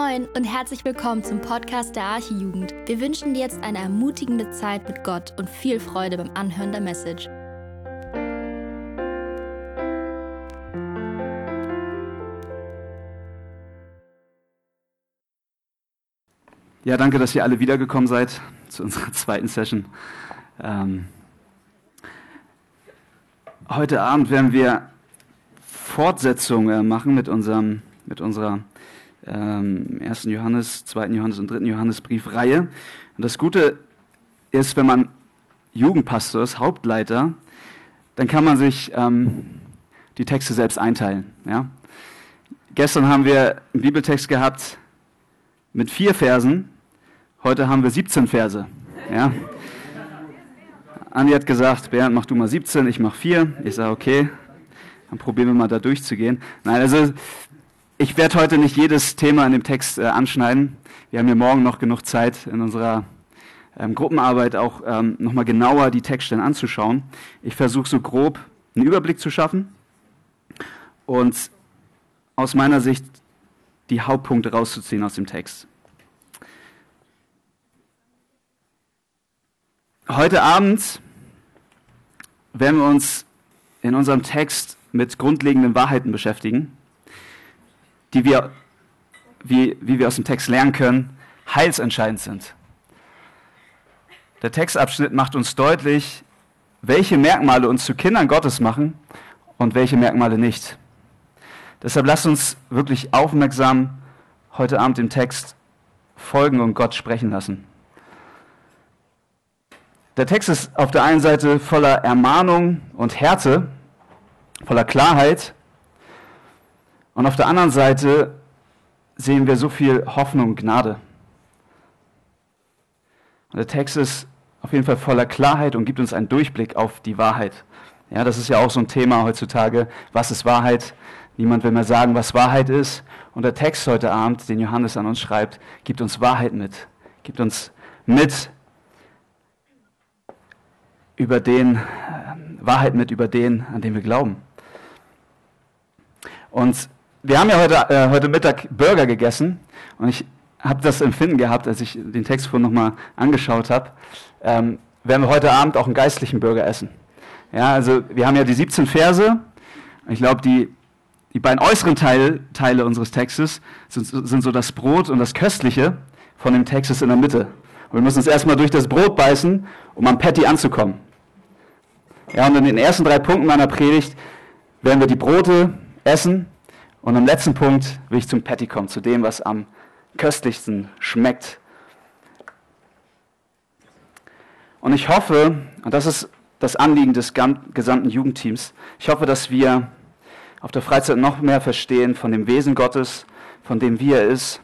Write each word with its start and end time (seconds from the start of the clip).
Moin 0.00 0.26
und 0.34 0.44
herzlich 0.44 0.82
willkommen 0.86 1.22
zum 1.22 1.42
Podcast 1.42 1.94
der 1.94 2.04
Archijugend. 2.04 2.72
Wir 2.86 3.00
wünschen 3.02 3.34
dir 3.34 3.40
jetzt 3.40 3.62
eine 3.62 3.78
ermutigende 3.78 4.50
Zeit 4.50 4.88
mit 4.88 5.04
Gott 5.04 5.34
und 5.36 5.50
viel 5.50 5.78
Freude 5.78 6.16
beim 6.16 6.30
Anhören 6.32 6.72
der 6.72 6.80
Message. 6.80 7.26
Ja, 16.84 16.96
danke, 16.96 17.18
dass 17.18 17.34
ihr 17.34 17.44
alle 17.44 17.60
wiedergekommen 17.60 18.06
seid 18.06 18.40
zu 18.70 18.84
unserer 18.84 19.12
zweiten 19.12 19.48
Session. 19.48 19.84
Ähm, 20.62 21.08
heute 23.68 24.00
Abend 24.00 24.30
werden 24.30 24.52
wir 24.52 24.88
Fortsetzung 25.66 26.70
äh, 26.70 26.82
machen 26.82 27.14
mit, 27.14 27.28
unserem, 27.28 27.82
mit 28.06 28.22
unserer 28.22 28.60
ähm, 29.26 30.00
1. 30.02 30.24
Johannes, 30.24 30.84
2. 30.84 31.06
Johannes 31.08 31.38
und 31.38 31.50
3. 31.50 31.58
Johannesbriefreihe. 31.58 32.60
Und 32.60 33.24
das 33.24 33.38
Gute 33.38 33.78
ist, 34.50 34.76
wenn 34.76 34.86
man 34.86 35.08
Jugendpastor 35.72 36.42
ist, 36.42 36.58
Hauptleiter, 36.58 37.34
dann 38.16 38.26
kann 38.26 38.44
man 38.44 38.56
sich 38.56 38.92
ähm, 38.94 39.44
die 40.18 40.24
Texte 40.24 40.54
selbst 40.54 40.78
einteilen. 40.78 41.32
Ja? 41.44 41.66
Gestern 42.74 43.08
haben 43.08 43.24
wir 43.24 43.62
einen 43.72 43.82
Bibeltext 43.82 44.28
gehabt 44.28 44.78
mit 45.72 45.90
vier 45.90 46.14
Versen, 46.14 46.68
heute 47.44 47.68
haben 47.68 47.82
wir 47.82 47.90
17 47.90 48.26
Verse. 48.26 48.66
Ja? 49.12 49.32
Andi 51.10 51.32
hat 51.32 51.46
gesagt, 51.46 51.90
Bernd, 51.90 52.14
mach 52.14 52.26
du 52.26 52.34
mal 52.34 52.46
17, 52.46 52.86
ich 52.86 53.00
mach 53.00 53.14
vier. 53.14 53.52
Ich 53.64 53.74
sage, 53.74 53.90
okay, 53.90 54.28
dann 55.08 55.18
probieren 55.18 55.48
wir 55.48 55.54
mal 55.54 55.66
da 55.66 55.80
durchzugehen. 55.80 56.40
Nein, 56.62 56.80
also 56.80 57.12
ich 58.00 58.16
werde 58.16 58.40
heute 58.40 58.56
nicht 58.56 58.78
jedes 58.78 59.14
Thema 59.14 59.44
in 59.44 59.52
dem 59.52 59.62
Text 59.62 59.98
äh, 59.98 60.06
anschneiden. 60.06 60.78
Wir 61.10 61.18
haben 61.18 61.28
ja 61.28 61.34
morgen 61.34 61.62
noch 61.62 61.78
genug 61.78 62.06
Zeit 62.06 62.46
in 62.46 62.62
unserer 62.62 63.04
ähm, 63.78 63.94
Gruppenarbeit 63.94 64.56
auch 64.56 64.80
ähm, 64.86 65.16
nochmal 65.18 65.44
genauer 65.44 65.90
die 65.90 66.00
Textstellen 66.00 66.42
anzuschauen. 66.42 67.02
Ich 67.42 67.54
versuche 67.54 67.86
so 67.86 68.00
grob 68.00 68.40
einen 68.74 68.86
Überblick 68.86 69.20
zu 69.20 69.28
schaffen 69.28 69.74
und 71.04 71.50
aus 72.36 72.54
meiner 72.54 72.80
Sicht 72.80 73.04
die 73.90 74.00
Hauptpunkte 74.00 74.50
rauszuziehen 74.50 75.02
aus 75.02 75.16
dem 75.16 75.26
Text. 75.26 75.66
Heute 80.08 80.40
Abend 80.40 81.02
werden 82.54 82.78
wir 82.78 82.86
uns 82.86 83.26
in 83.82 83.94
unserem 83.94 84.22
Text 84.22 84.78
mit 84.90 85.18
grundlegenden 85.18 85.74
Wahrheiten 85.74 86.12
beschäftigen 86.12 86.78
die 88.14 88.24
wir, 88.24 88.50
wie, 89.44 89.76
wie 89.80 89.98
wir 89.98 90.08
aus 90.08 90.16
dem 90.16 90.24
Text 90.24 90.48
lernen 90.48 90.72
können, 90.72 91.16
heilsentscheidend 91.54 92.20
sind. 92.20 92.54
Der 94.42 94.52
Textabschnitt 94.52 95.12
macht 95.12 95.34
uns 95.34 95.54
deutlich, 95.54 96.24
welche 96.82 97.18
Merkmale 97.18 97.68
uns 97.68 97.84
zu 97.84 97.94
Kindern 97.94 98.26
Gottes 98.26 98.60
machen 98.60 98.94
und 99.58 99.74
welche 99.74 99.96
Merkmale 99.96 100.38
nicht. 100.38 100.78
Deshalb 101.82 102.06
lasst 102.06 102.26
uns 102.26 102.56
wirklich 102.70 103.12
aufmerksam 103.12 103.98
heute 104.56 104.80
Abend 104.80 104.98
dem 104.98 105.10
Text 105.10 105.56
folgen 106.16 106.60
und 106.60 106.74
Gott 106.74 106.94
sprechen 106.94 107.30
lassen. 107.30 107.64
Der 110.16 110.26
Text 110.26 110.48
ist 110.48 110.76
auf 110.76 110.90
der 110.90 111.04
einen 111.04 111.20
Seite 111.20 111.58
voller 111.58 112.04
Ermahnung 112.04 112.82
und 112.94 113.18
Härte, 113.18 113.68
voller 114.66 114.84
Klarheit, 114.84 115.54
und 117.14 117.26
auf 117.26 117.36
der 117.36 117.46
anderen 117.46 117.70
Seite 117.70 118.34
sehen 119.16 119.46
wir 119.46 119.56
so 119.56 119.68
viel 119.68 120.04
Hoffnung 120.06 120.50
und 120.50 120.56
Gnade. 120.56 120.96
Und 123.52 123.58
der 123.58 123.66
Text 123.66 123.96
ist 123.96 124.26
auf 124.62 124.72
jeden 124.72 124.84
Fall 124.84 124.96
voller 124.96 125.26
Klarheit 125.26 125.74
und 125.74 125.84
gibt 125.84 126.00
uns 126.00 126.12
einen 126.12 126.28
Durchblick 126.28 126.76
auf 126.76 127.00
die 127.00 127.18
Wahrheit. 127.18 127.64
Ja, 128.10 128.24
das 128.24 128.38
ist 128.38 128.48
ja 128.48 128.58
auch 128.58 128.70
so 128.70 128.80
ein 128.80 128.88
Thema 128.88 129.22
heutzutage. 129.22 129.88
Was 130.12 130.30
ist 130.30 130.44
Wahrheit? 130.44 130.94
Niemand 131.36 131.64
will 131.64 131.70
mehr 131.70 131.84
sagen, 131.84 132.14
was 132.14 132.34
Wahrheit 132.34 132.68
ist. 132.68 133.02
Und 133.34 133.42
der 133.42 133.54
Text 133.54 133.86
heute 133.86 134.12
Abend, 134.12 134.48
den 134.48 134.58
Johannes 134.58 134.96
an 134.96 135.06
uns 135.06 135.20
schreibt, 135.20 135.60
gibt 135.84 136.00
uns 136.00 136.20
Wahrheit 136.20 136.52
mit. 136.52 136.88
Gibt 137.22 137.40
uns 137.40 137.72
mit 138.06 138.50
über 141.16 141.40
den, 141.40 141.76
äh, 141.76 141.80
Wahrheit 142.60 142.94
mit 142.94 143.10
über 143.10 143.28
den, 143.28 143.64
an 143.72 143.80
den 143.80 143.94
wir 143.94 144.02
glauben. 144.02 144.36
Und 146.50 146.88
wir 147.22 147.38
haben 147.38 147.50
ja 147.50 147.58
heute, 147.58 147.74
äh, 147.94 148.08
heute 148.08 148.28
Mittag 148.28 148.68
Burger 148.70 149.06
gegessen 149.06 149.60
und 149.98 150.08
ich 150.08 150.24
habe 150.58 150.80
das 150.82 151.00
Empfinden 151.00 151.36
gehabt, 151.36 151.66
als 151.66 151.80
ich 151.80 151.98
den 152.00 152.24
Text 152.24 152.46
vorhin 152.46 152.62
nochmal 152.62 152.92
angeschaut 153.16 153.70
habe, 153.70 153.90
ähm, 154.42 154.78
werden 155.04 155.22
wir 155.22 155.28
heute 155.28 155.50
Abend 155.50 155.76
auch 155.76 155.86
einen 155.86 155.94
geistlichen 155.94 156.40
Burger 156.40 156.66
essen. 156.66 156.90
Ja, 157.52 157.72
also 157.74 158.02
wir 158.10 158.26
haben 158.26 158.36
ja 158.36 158.44
die 158.44 158.54
17 158.54 158.86
Verse. 158.86 159.38
Ich 160.08 160.18
glaube, 160.18 160.40
die, 160.42 160.68
die 161.32 161.40
beiden 161.40 161.58
äußeren 161.58 161.96
Teil, 161.96 162.40
Teile 162.52 162.84
unseres 162.84 163.10
Textes 163.10 163.60
sind, 163.88 164.06
sind 164.06 164.42
so 164.42 164.52
das 164.52 164.72
Brot 164.72 165.08
und 165.08 165.18
das 165.18 165.34
Köstliche 165.34 165.96
von 166.36 166.52
dem 166.52 166.64
Text 166.64 166.90
ist 166.90 167.02
in 167.02 167.08
der 167.08 167.16
Mitte. 167.16 167.46
Und 167.88 167.94
wir 167.94 168.02
müssen 168.02 168.18
uns 168.18 168.26
erstmal 168.26 168.56
durch 168.56 168.70
das 168.70 168.86
Brot 168.86 169.16
beißen, 169.16 169.66
um 169.94 170.06
am 170.06 170.18
Patty 170.18 170.46
anzukommen. 170.46 170.94
Ja, 172.34 172.46
und 172.46 172.56
in 172.56 172.64
den 172.64 172.78
ersten 172.78 173.04
drei 173.04 173.18
Punkten 173.18 173.46
meiner 173.46 173.66
Predigt 173.66 174.16
werden 174.82 175.00
wir 175.00 175.06
die 175.06 175.16
Brote 175.16 175.74
essen 176.04 176.46
und 177.02 177.16
am 177.16 177.26
letzten 177.26 177.54
Punkt 177.54 177.98
will 178.08 178.18
ich 178.18 178.28
zum 178.28 178.42
Patty 178.42 178.66
kommen, 178.66 178.88
zu 178.88 179.00
dem, 179.00 179.22
was 179.22 179.40
am 179.40 179.66
köstlichsten 180.16 180.88
schmeckt. 180.98 181.58
Und 184.80 184.92
ich 184.92 185.08
hoffe, 185.08 185.62
und 185.82 185.94
das 185.94 186.06
ist 186.06 186.28
das 186.58 186.76
Anliegen 186.76 187.12
des 187.12 187.32
gesamten 187.32 188.10
Jugendteams, 188.10 188.74
ich 188.98 189.08
hoffe, 189.08 189.26
dass 189.26 189.50
wir 189.50 189.88
auf 190.60 190.72
der 190.72 190.82
Freizeit 190.82 191.16
noch 191.16 191.40
mehr 191.40 191.60
verstehen 191.60 192.14
von 192.14 192.32
dem 192.32 192.46
Wesen 192.46 192.74
Gottes, 192.74 193.26
von 193.62 193.78
dem 193.78 193.98
wie 193.98 194.12
er 194.12 194.24
ist, 194.24 194.60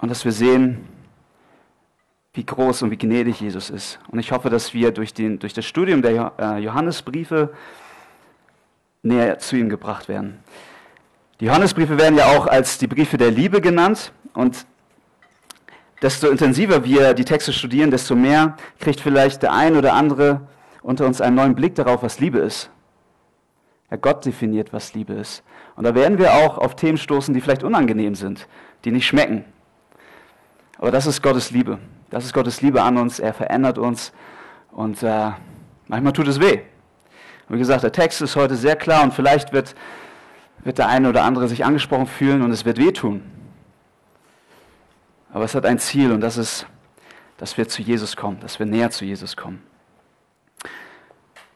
und 0.00 0.10
dass 0.10 0.24
wir 0.24 0.32
sehen, 0.32 0.86
wie 2.34 2.44
groß 2.44 2.82
und 2.82 2.90
wie 2.90 2.98
gnädig 2.98 3.40
Jesus 3.40 3.70
ist. 3.70 3.98
Und 4.08 4.18
ich 4.18 4.30
hoffe, 4.30 4.50
dass 4.50 4.74
wir 4.74 4.92
durch, 4.92 5.14
den, 5.14 5.38
durch 5.38 5.54
das 5.54 5.64
Studium 5.64 6.02
der 6.02 6.32
äh, 6.38 6.58
Johannesbriefe 6.58 7.54
näher 9.02 9.38
zu 9.38 9.56
ihm 9.56 9.68
gebracht 9.68 10.08
werden. 10.08 10.38
Die 11.40 11.46
Johannesbriefe 11.46 11.98
werden 11.98 12.16
ja 12.16 12.26
auch 12.36 12.46
als 12.46 12.78
die 12.78 12.86
Briefe 12.86 13.18
der 13.18 13.30
Liebe 13.30 13.60
genannt 13.60 14.12
und 14.32 14.66
desto 16.00 16.28
intensiver 16.28 16.84
wir 16.84 17.12
die 17.12 17.26
Texte 17.26 17.52
studieren, 17.52 17.90
desto 17.90 18.14
mehr 18.14 18.56
kriegt 18.78 19.00
vielleicht 19.00 19.42
der 19.42 19.52
ein 19.52 19.76
oder 19.76 19.92
andere 19.92 20.46
unter 20.82 21.04
uns 21.04 21.20
einen 21.20 21.36
neuen 21.36 21.54
Blick 21.54 21.74
darauf, 21.74 22.02
was 22.02 22.20
Liebe 22.20 22.38
ist. 22.38 22.70
Ja, 23.90 23.98
Gott 23.98 24.24
definiert, 24.24 24.72
was 24.72 24.94
Liebe 24.94 25.12
ist. 25.12 25.42
Und 25.76 25.84
da 25.84 25.94
werden 25.94 26.18
wir 26.18 26.32
auch 26.32 26.56
auf 26.56 26.74
Themen 26.74 26.96
stoßen, 26.96 27.34
die 27.34 27.40
vielleicht 27.42 27.62
unangenehm 27.62 28.14
sind, 28.14 28.48
die 28.84 28.90
nicht 28.90 29.06
schmecken. 29.06 29.44
Aber 30.78 30.90
das 30.90 31.06
ist 31.06 31.22
Gottes 31.22 31.50
Liebe. 31.50 31.78
Das 32.08 32.24
ist 32.24 32.32
Gottes 32.32 32.62
Liebe 32.62 32.82
an 32.82 32.96
uns. 32.96 33.18
Er 33.18 33.34
verändert 33.34 33.76
uns 33.76 34.12
und 34.72 35.02
äh, 35.02 35.32
manchmal 35.86 36.14
tut 36.14 36.28
es 36.28 36.40
weh. 36.40 36.60
Wie 37.48 37.58
gesagt, 37.58 37.82
der 37.82 37.92
Text 37.92 38.22
ist 38.22 38.36
heute 38.36 38.56
sehr 38.56 38.76
klar 38.76 39.02
und 39.02 39.12
vielleicht 39.12 39.52
wird 39.52 39.74
wird 40.66 40.78
der 40.78 40.88
eine 40.88 41.08
oder 41.08 41.22
andere 41.22 41.46
sich 41.46 41.64
angesprochen 41.64 42.08
fühlen 42.08 42.42
und 42.42 42.50
es 42.50 42.64
wird 42.64 42.78
wehtun. 42.78 43.22
Aber 45.32 45.44
es 45.44 45.54
hat 45.54 45.64
ein 45.64 45.78
Ziel 45.78 46.10
und 46.10 46.20
das 46.20 46.36
ist, 46.36 46.66
dass 47.36 47.56
wir 47.56 47.68
zu 47.68 47.82
Jesus 47.82 48.16
kommen, 48.16 48.40
dass 48.40 48.58
wir 48.58 48.66
näher 48.66 48.90
zu 48.90 49.04
Jesus 49.04 49.36
kommen. 49.36 49.62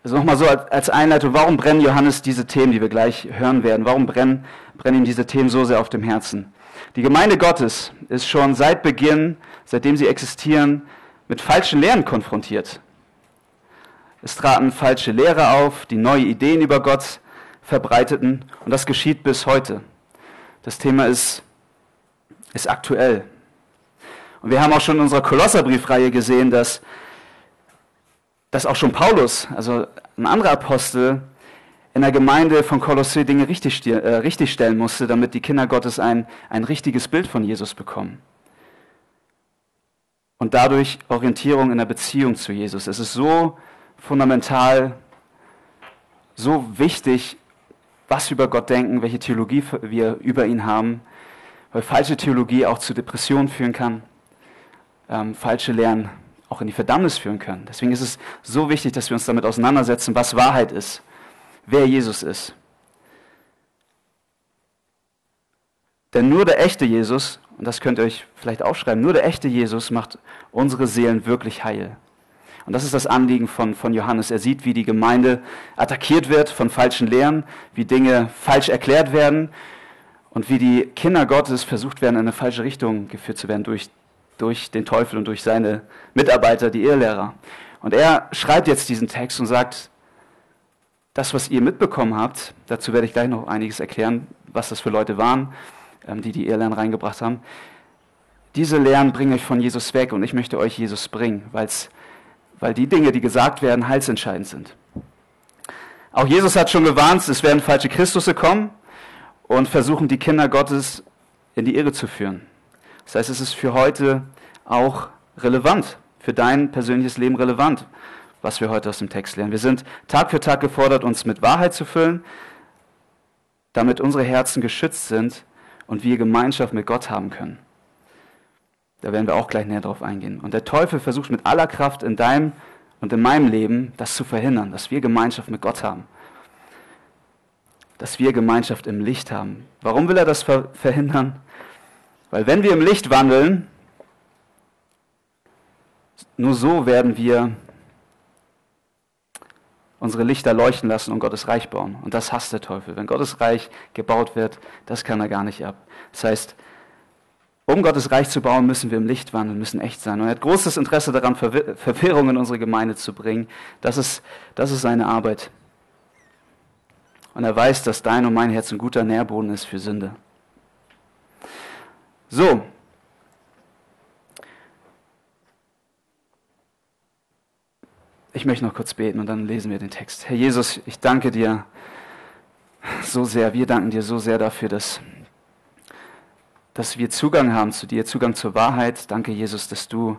Also 0.05 0.17
nochmal 0.17 0.37
so 0.37 0.47
als 0.47 0.89
Einleitung, 0.89 1.35
warum 1.35 1.57
brennen 1.57 1.81
Johannes 1.81 2.23
diese 2.23 2.47
Themen, 2.47 2.71
die 2.71 2.81
wir 2.81 2.89
gleich 2.89 3.29
hören 3.33 3.65
werden? 3.65 3.85
Warum 3.85 4.07
brennen, 4.07 4.45
brennen 4.79 4.99
ihm 4.99 5.05
diese 5.05 5.27
Themen 5.27 5.49
so 5.49 5.65
sehr 5.65 5.81
auf 5.81 5.89
dem 5.89 6.05
Herzen? 6.05 6.53
Die 6.95 7.03
Gemeinde 7.03 7.37
Gottes 7.37 7.93
ist 8.09 8.29
schon 8.29 8.55
seit 8.55 8.83
Beginn, 8.85 9.37
seitdem 9.65 9.97
sie 9.97 10.07
existieren, 10.07 10.83
mit 11.27 11.41
falschen 11.41 11.81
Lehren 11.81 12.05
konfrontiert. 12.05 12.81
Es 14.23 14.37
traten 14.37 14.71
falsche 14.71 15.11
Lehrer 15.11 15.55
auf, 15.55 15.85
die 15.87 15.97
neue 15.97 16.23
Ideen 16.23 16.61
über 16.61 16.81
Gott 16.81 17.21
verbreiteten. 17.71 18.45
Und 18.65 18.71
das 18.71 18.85
geschieht 18.85 19.23
bis 19.23 19.47
heute. 19.47 19.81
Das 20.63 20.77
Thema 20.79 21.07
ist, 21.07 21.43
ist 22.53 22.69
aktuell. 22.69 23.25
Und 24.43 24.51
wir 24.51 24.61
haben 24.61 24.73
auch 24.73 24.81
schon 24.81 24.97
in 24.97 25.03
unserer 25.03 25.23
Kolosserbriefreihe 25.23 26.11
gesehen, 26.11 26.51
dass, 26.51 26.83
dass 28.51 28.67
auch 28.67 28.75
schon 28.75 28.91
Paulus, 28.91 29.47
also 29.55 29.87
ein 30.19 30.27
anderer 30.27 30.51
Apostel, 30.51 31.23
in 31.95 32.03
der 32.03 32.13
Gemeinde 32.13 32.63
von 32.65 32.81
Kolosse 32.81 33.25
Dinge 33.25 33.49
richtig, 33.49 33.87
äh, 33.87 33.97
richtig 33.97 34.53
stellen 34.53 34.77
musste, 34.77 35.07
damit 35.07 35.35
die 35.35 35.41
Kinder 35.41 35.67
Gottes 35.67 35.99
ein, 35.99 36.27
ein 36.49 36.65
richtiges 36.65 37.07
Bild 37.09 37.27
von 37.27 37.45
Jesus 37.45 37.75
bekommen. 37.75 38.21
Und 40.39 40.55
dadurch 40.55 40.99
Orientierung 41.09 41.71
in 41.71 41.79
der 41.79 41.85
Beziehung 41.85 42.35
zu 42.35 42.53
Jesus. 42.53 42.87
Es 42.87 42.99
ist 42.99 43.13
so 43.13 43.59
fundamental, 43.97 44.97
so 46.35 46.65
wichtig, 46.77 47.37
was 48.11 48.29
wir 48.29 48.35
über 48.35 48.49
Gott 48.49 48.69
denken, 48.69 49.03
welche 49.03 49.21
Theologie 49.21 49.63
wir 49.83 50.17
über 50.17 50.45
ihn 50.45 50.67
haben, 50.67 51.01
weil 51.73 51.81
falsche 51.81 52.17
Theologie 52.17 52.67
auch 52.67 52.79
zu 52.79 52.93
Depressionen 52.93 53.47
führen 53.47 53.73
kann, 53.73 54.03
ähm, 55.09 55.35
falsche 55.35 55.73
Lehren 55.73 56.11
auch 56.49 56.61
in 56.61 56.67
die 56.67 56.73
Verdammnis 56.73 57.19
führen 57.19 57.39
können. 57.39 57.67
Deswegen 57.69 57.93
ist 57.93 58.01
es 58.01 58.19
so 58.43 58.69
wichtig, 58.69 58.93
dass 58.93 59.09
wir 59.11 59.15
uns 59.15 59.27
damit 59.27 59.45
auseinandersetzen, 59.45 60.17
was 60.17 60.35
Wahrheit 60.35 60.73
ist, 60.73 61.03
wer 61.67 61.87
Jesus 61.87 62.25
ist. 62.25 62.57
Denn 66.13 66.29
nur 66.29 66.45
der 66.45 66.61
echte 66.61 66.85
Jesus, 66.85 67.39
und 67.59 67.65
das 67.65 67.81
könnt 67.81 68.01
ihr 68.01 68.05
euch 68.05 68.27
vielleicht 68.35 68.63
aufschreiben, 68.63 69.01
nur 69.01 69.13
der 69.13 69.25
echte 69.25 69.47
Jesus 69.47 69.93
macht 69.93 70.19
unsere 70.51 70.89
Seelen 70.89 71.27
wirklich 71.27 71.63
heil. 71.63 71.97
Und 72.67 72.73
das 72.73 72.85
ist 72.85 72.95
das 72.95 73.07
Anliegen 73.07 73.49
von, 73.49 73.75
von 73.75 73.95
Johannes. 73.95 74.31
Er 74.31 74.39
sieht, 74.39 74.65
wie 74.65 74.75
die 74.75 74.85
Gemeinde 74.85 75.43
attackiert 75.77 76.29
wird 76.29 76.51
von 76.51 76.71
falschen 76.71 77.07
Lehren, 77.07 77.45
wie 77.75 77.85
Dinge 77.85 78.29
falsch 78.41 78.69
erklärt 78.69 79.13
werden 79.13 79.51
und 80.31 80.49
wie 80.49 80.59
die 80.59 80.87
Kinder 80.95 81.27
Gottes 81.27 81.65
versucht 81.65 82.03
werden, 82.03 82.17
in 82.17 82.21
eine 82.21 82.33
falsche 82.33 82.63
Richtung 82.63 83.09
geführt 83.09 83.39
zu 83.39 83.49
werden 83.49 83.65
durch, 83.65 83.91
durch 84.39 84.71
den 84.71 84.85
Teufel 84.85 85.19
und 85.19 85.25
durch 85.25 85.43
seine 85.43 85.83
Mitarbeiter, 86.15 86.71
die 86.71 86.83
Irrlehrer. 86.83 87.35
Und 87.81 87.95
er 87.95 88.29
schreibt 88.33 88.69
jetzt 88.69 88.89
diesen 88.89 89.09
Text 89.09 89.41
und 89.41 89.47
sagt, 89.47 89.91
das, 91.15 91.35
was 91.35 91.49
ihr 91.49 91.61
mitbekommen 91.61 92.17
habt, 92.17 92.55
dazu 92.69 92.93
werde 92.93 93.07
ich 93.07 93.13
gleich 93.13 93.29
noch 93.29 93.49
einiges 93.49 93.81
erklären, 93.81 94.27
was 94.47 94.69
das 94.69 94.81
für 94.81 94.91
Leute 94.91 95.19
waren, 95.19 95.53
ähm, 96.07 96.23
die 96.23 96.33
die 96.33 96.47
Irrlehren 96.47 96.73
reingebracht 96.73 97.21
haben. 97.21 97.41
Diese 98.55 98.79
Lehren 98.79 99.13
bringen 99.13 99.33
euch 99.33 99.45
von 99.45 99.61
Jesus 99.61 99.95
weg 99.95 100.13
und 100.13 100.23
ich 100.23 100.33
möchte 100.33 100.59
euch 100.59 100.79
Jesus 100.79 101.09
bringen, 101.09 101.47
weil's, 101.53 101.91
weil 102.61 102.75
die 102.75 102.87
Dinge, 102.87 103.11
die 103.11 103.21
gesagt 103.21 103.63
werden, 103.63 103.89
heilsentscheidend 103.89 104.47
sind. 104.47 104.77
Auch 106.13 106.27
Jesus 106.27 106.57
hat 106.57 106.71
schon 106.71 106.85
gewarnt, 106.85 107.27
es 107.29 107.43
werden 107.43 107.61
falsche 107.61 107.89
Christusse 107.89 108.35
kommen 108.35 108.71
und 109.45 109.69
versuchen, 109.69 110.09
die 110.09 110.19
Kinder 110.19 110.49
Gottes 110.49 111.03
in 111.55 111.65
die 111.65 111.77
Irre 111.77 111.93
zu 111.93 112.07
führen. 112.07 112.43
Das 113.05 113.15
heißt, 113.15 113.31
es 113.31 113.41
ist 113.41 113.55
für 113.55 113.73
heute 113.73 114.23
auch 114.65 115.09
relevant, 115.39 115.99
für 116.19 116.33
dein 116.33 116.71
persönliches 116.71 117.17
Leben 117.17 117.37
relevant, 117.37 117.87
was 118.43 118.61
wir 118.61 118.71
heute 118.71 118.89
aus 118.89 118.99
dem 118.99 119.09
Text 119.09 119.37
lernen. 119.37 119.53
Wir 119.53 119.59
sind 119.59 119.85
Tag 120.09 120.31
für 120.31 120.41
Tag 120.41 120.61
gefordert, 120.61 121.05
uns 121.05 121.25
mit 121.25 121.43
Wahrheit 121.43 121.75
zu 121.75 121.85
füllen, 121.85 122.25
damit 123.73 124.01
unsere 124.01 124.25
Herzen 124.25 124.61
geschützt 124.61 125.09
sind 125.09 125.45
und 125.87 126.05
wir 126.05 126.19
Gemeinschaft 126.19 126.73
mit 126.73 126.87
Gott 126.87 127.11
haben 127.11 127.31
können. 127.31 127.59
Da 129.01 129.13
werden 129.13 129.27
wir 129.27 129.35
auch 129.35 129.49
gleich 129.49 129.67
näher 129.67 129.81
drauf 129.81 130.03
eingehen. 130.03 130.41
Und 130.41 130.55
der 130.55 130.65
Teufel 130.65 131.01
versucht 131.01 131.31
mit 131.31 131.47
aller 131.47 131.67
Kraft 131.67 132.03
in 132.03 132.17
deinem 132.17 132.53
und 133.01 133.13
in 133.13 133.23
meinem 133.23 133.49
Leben, 133.49 133.93
das 133.97 134.15
zu 134.15 134.25
verhindern, 134.25 134.73
dass 134.73 134.91
wir 134.91 135.01
Gemeinschaft 135.01 135.49
mit 135.49 135.63
Gott 135.63 135.83
haben. 135.83 136.05
Dass 137.99 138.19
wir 138.19 138.33
Gemeinschaft 138.33 138.87
im 138.87 139.01
Licht 139.01 139.31
haben. 139.31 139.67
Warum 139.81 140.09
will 140.09 140.19
er 140.19 140.25
das 140.25 140.43
verhindern? 140.43 141.41
Weil 142.31 142.47
wenn 142.47 142.63
wir 142.63 142.73
im 142.73 142.81
Licht 142.81 143.11
wandeln, 143.11 143.67
nur 146.37 146.55
so 146.55 146.87
werden 146.87 147.17
wir 147.17 147.53
unsere 149.99 150.23
Lichter 150.23 150.55
leuchten 150.55 150.89
lassen 150.89 151.13
und 151.13 151.19
Gottes 151.19 151.49
Reich 151.49 151.69
bauen. 151.69 151.97
Und 152.03 152.15
das 152.15 152.33
hasst 152.33 152.53
der 152.53 152.61
Teufel. 152.61 152.97
Wenn 152.97 153.07
Gottes 153.07 153.41
Reich 153.41 153.71
gebaut 153.93 154.35
wird, 154.35 154.59
das 154.87 155.05
kann 155.05 155.21
er 155.21 155.29
gar 155.29 155.45
nicht 155.45 155.65
ab. 155.65 155.77
Das 156.13 156.25
heißt, 156.25 156.57
um 157.73 157.83
Gottes 157.83 158.11
Reich 158.11 158.29
zu 158.29 158.41
bauen, 158.41 158.67
müssen 158.67 158.91
wir 158.91 158.99
im 158.99 159.07
Licht 159.07 159.33
wandeln, 159.33 159.59
müssen 159.59 159.81
echt 159.81 160.01
sein. 160.01 160.21
Und 160.21 160.27
er 160.27 160.33
hat 160.33 160.41
großes 160.41 160.77
Interesse 160.77 161.13
daran, 161.13 161.37
Verwirrung 161.37 162.31
in 162.31 162.37
unsere 162.37 162.59
Gemeinde 162.59 162.95
zu 162.97 163.13
bringen. 163.13 163.49
Das 163.81 163.97
ist, 163.97 164.23
das 164.55 164.71
ist 164.71 164.83
seine 164.83 165.07
Arbeit. 165.07 165.51
Und 167.35 167.45
er 167.45 167.55
weiß, 167.55 167.83
dass 167.83 168.03
dein 168.03 168.27
und 168.27 168.35
mein 168.35 168.51
Herz 168.51 168.73
ein 168.73 168.79
guter 168.79 169.05
Nährboden 169.05 169.53
ist 169.53 169.65
für 169.65 169.79
Sünde. 169.79 170.15
So. 172.29 172.63
Ich 178.33 178.45
möchte 178.45 178.65
noch 178.65 178.75
kurz 178.75 178.95
beten 178.95 179.19
und 179.19 179.27
dann 179.27 179.47
lesen 179.47 179.71
wir 179.71 179.79
den 179.79 179.91
Text. 179.91 180.29
Herr 180.29 180.37
Jesus, 180.37 180.81
ich 180.87 181.01
danke 181.01 181.31
dir 181.31 181.65
so 183.03 183.25
sehr, 183.25 183.53
wir 183.53 183.67
danken 183.67 183.91
dir 183.91 184.03
so 184.03 184.19
sehr 184.19 184.39
dafür, 184.39 184.69
dass 184.69 185.01
dass 186.81 186.97
wir 186.97 187.11
Zugang 187.11 187.53
haben 187.53 187.73
zu 187.73 187.87
dir, 187.87 188.07
Zugang 188.07 188.35
zur 188.35 188.55
Wahrheit. 188.55 189.11
Danke, 189.11 189.33
Jesus, 189.33 189.69
dass 189.69 189.87
du 189.87 190.17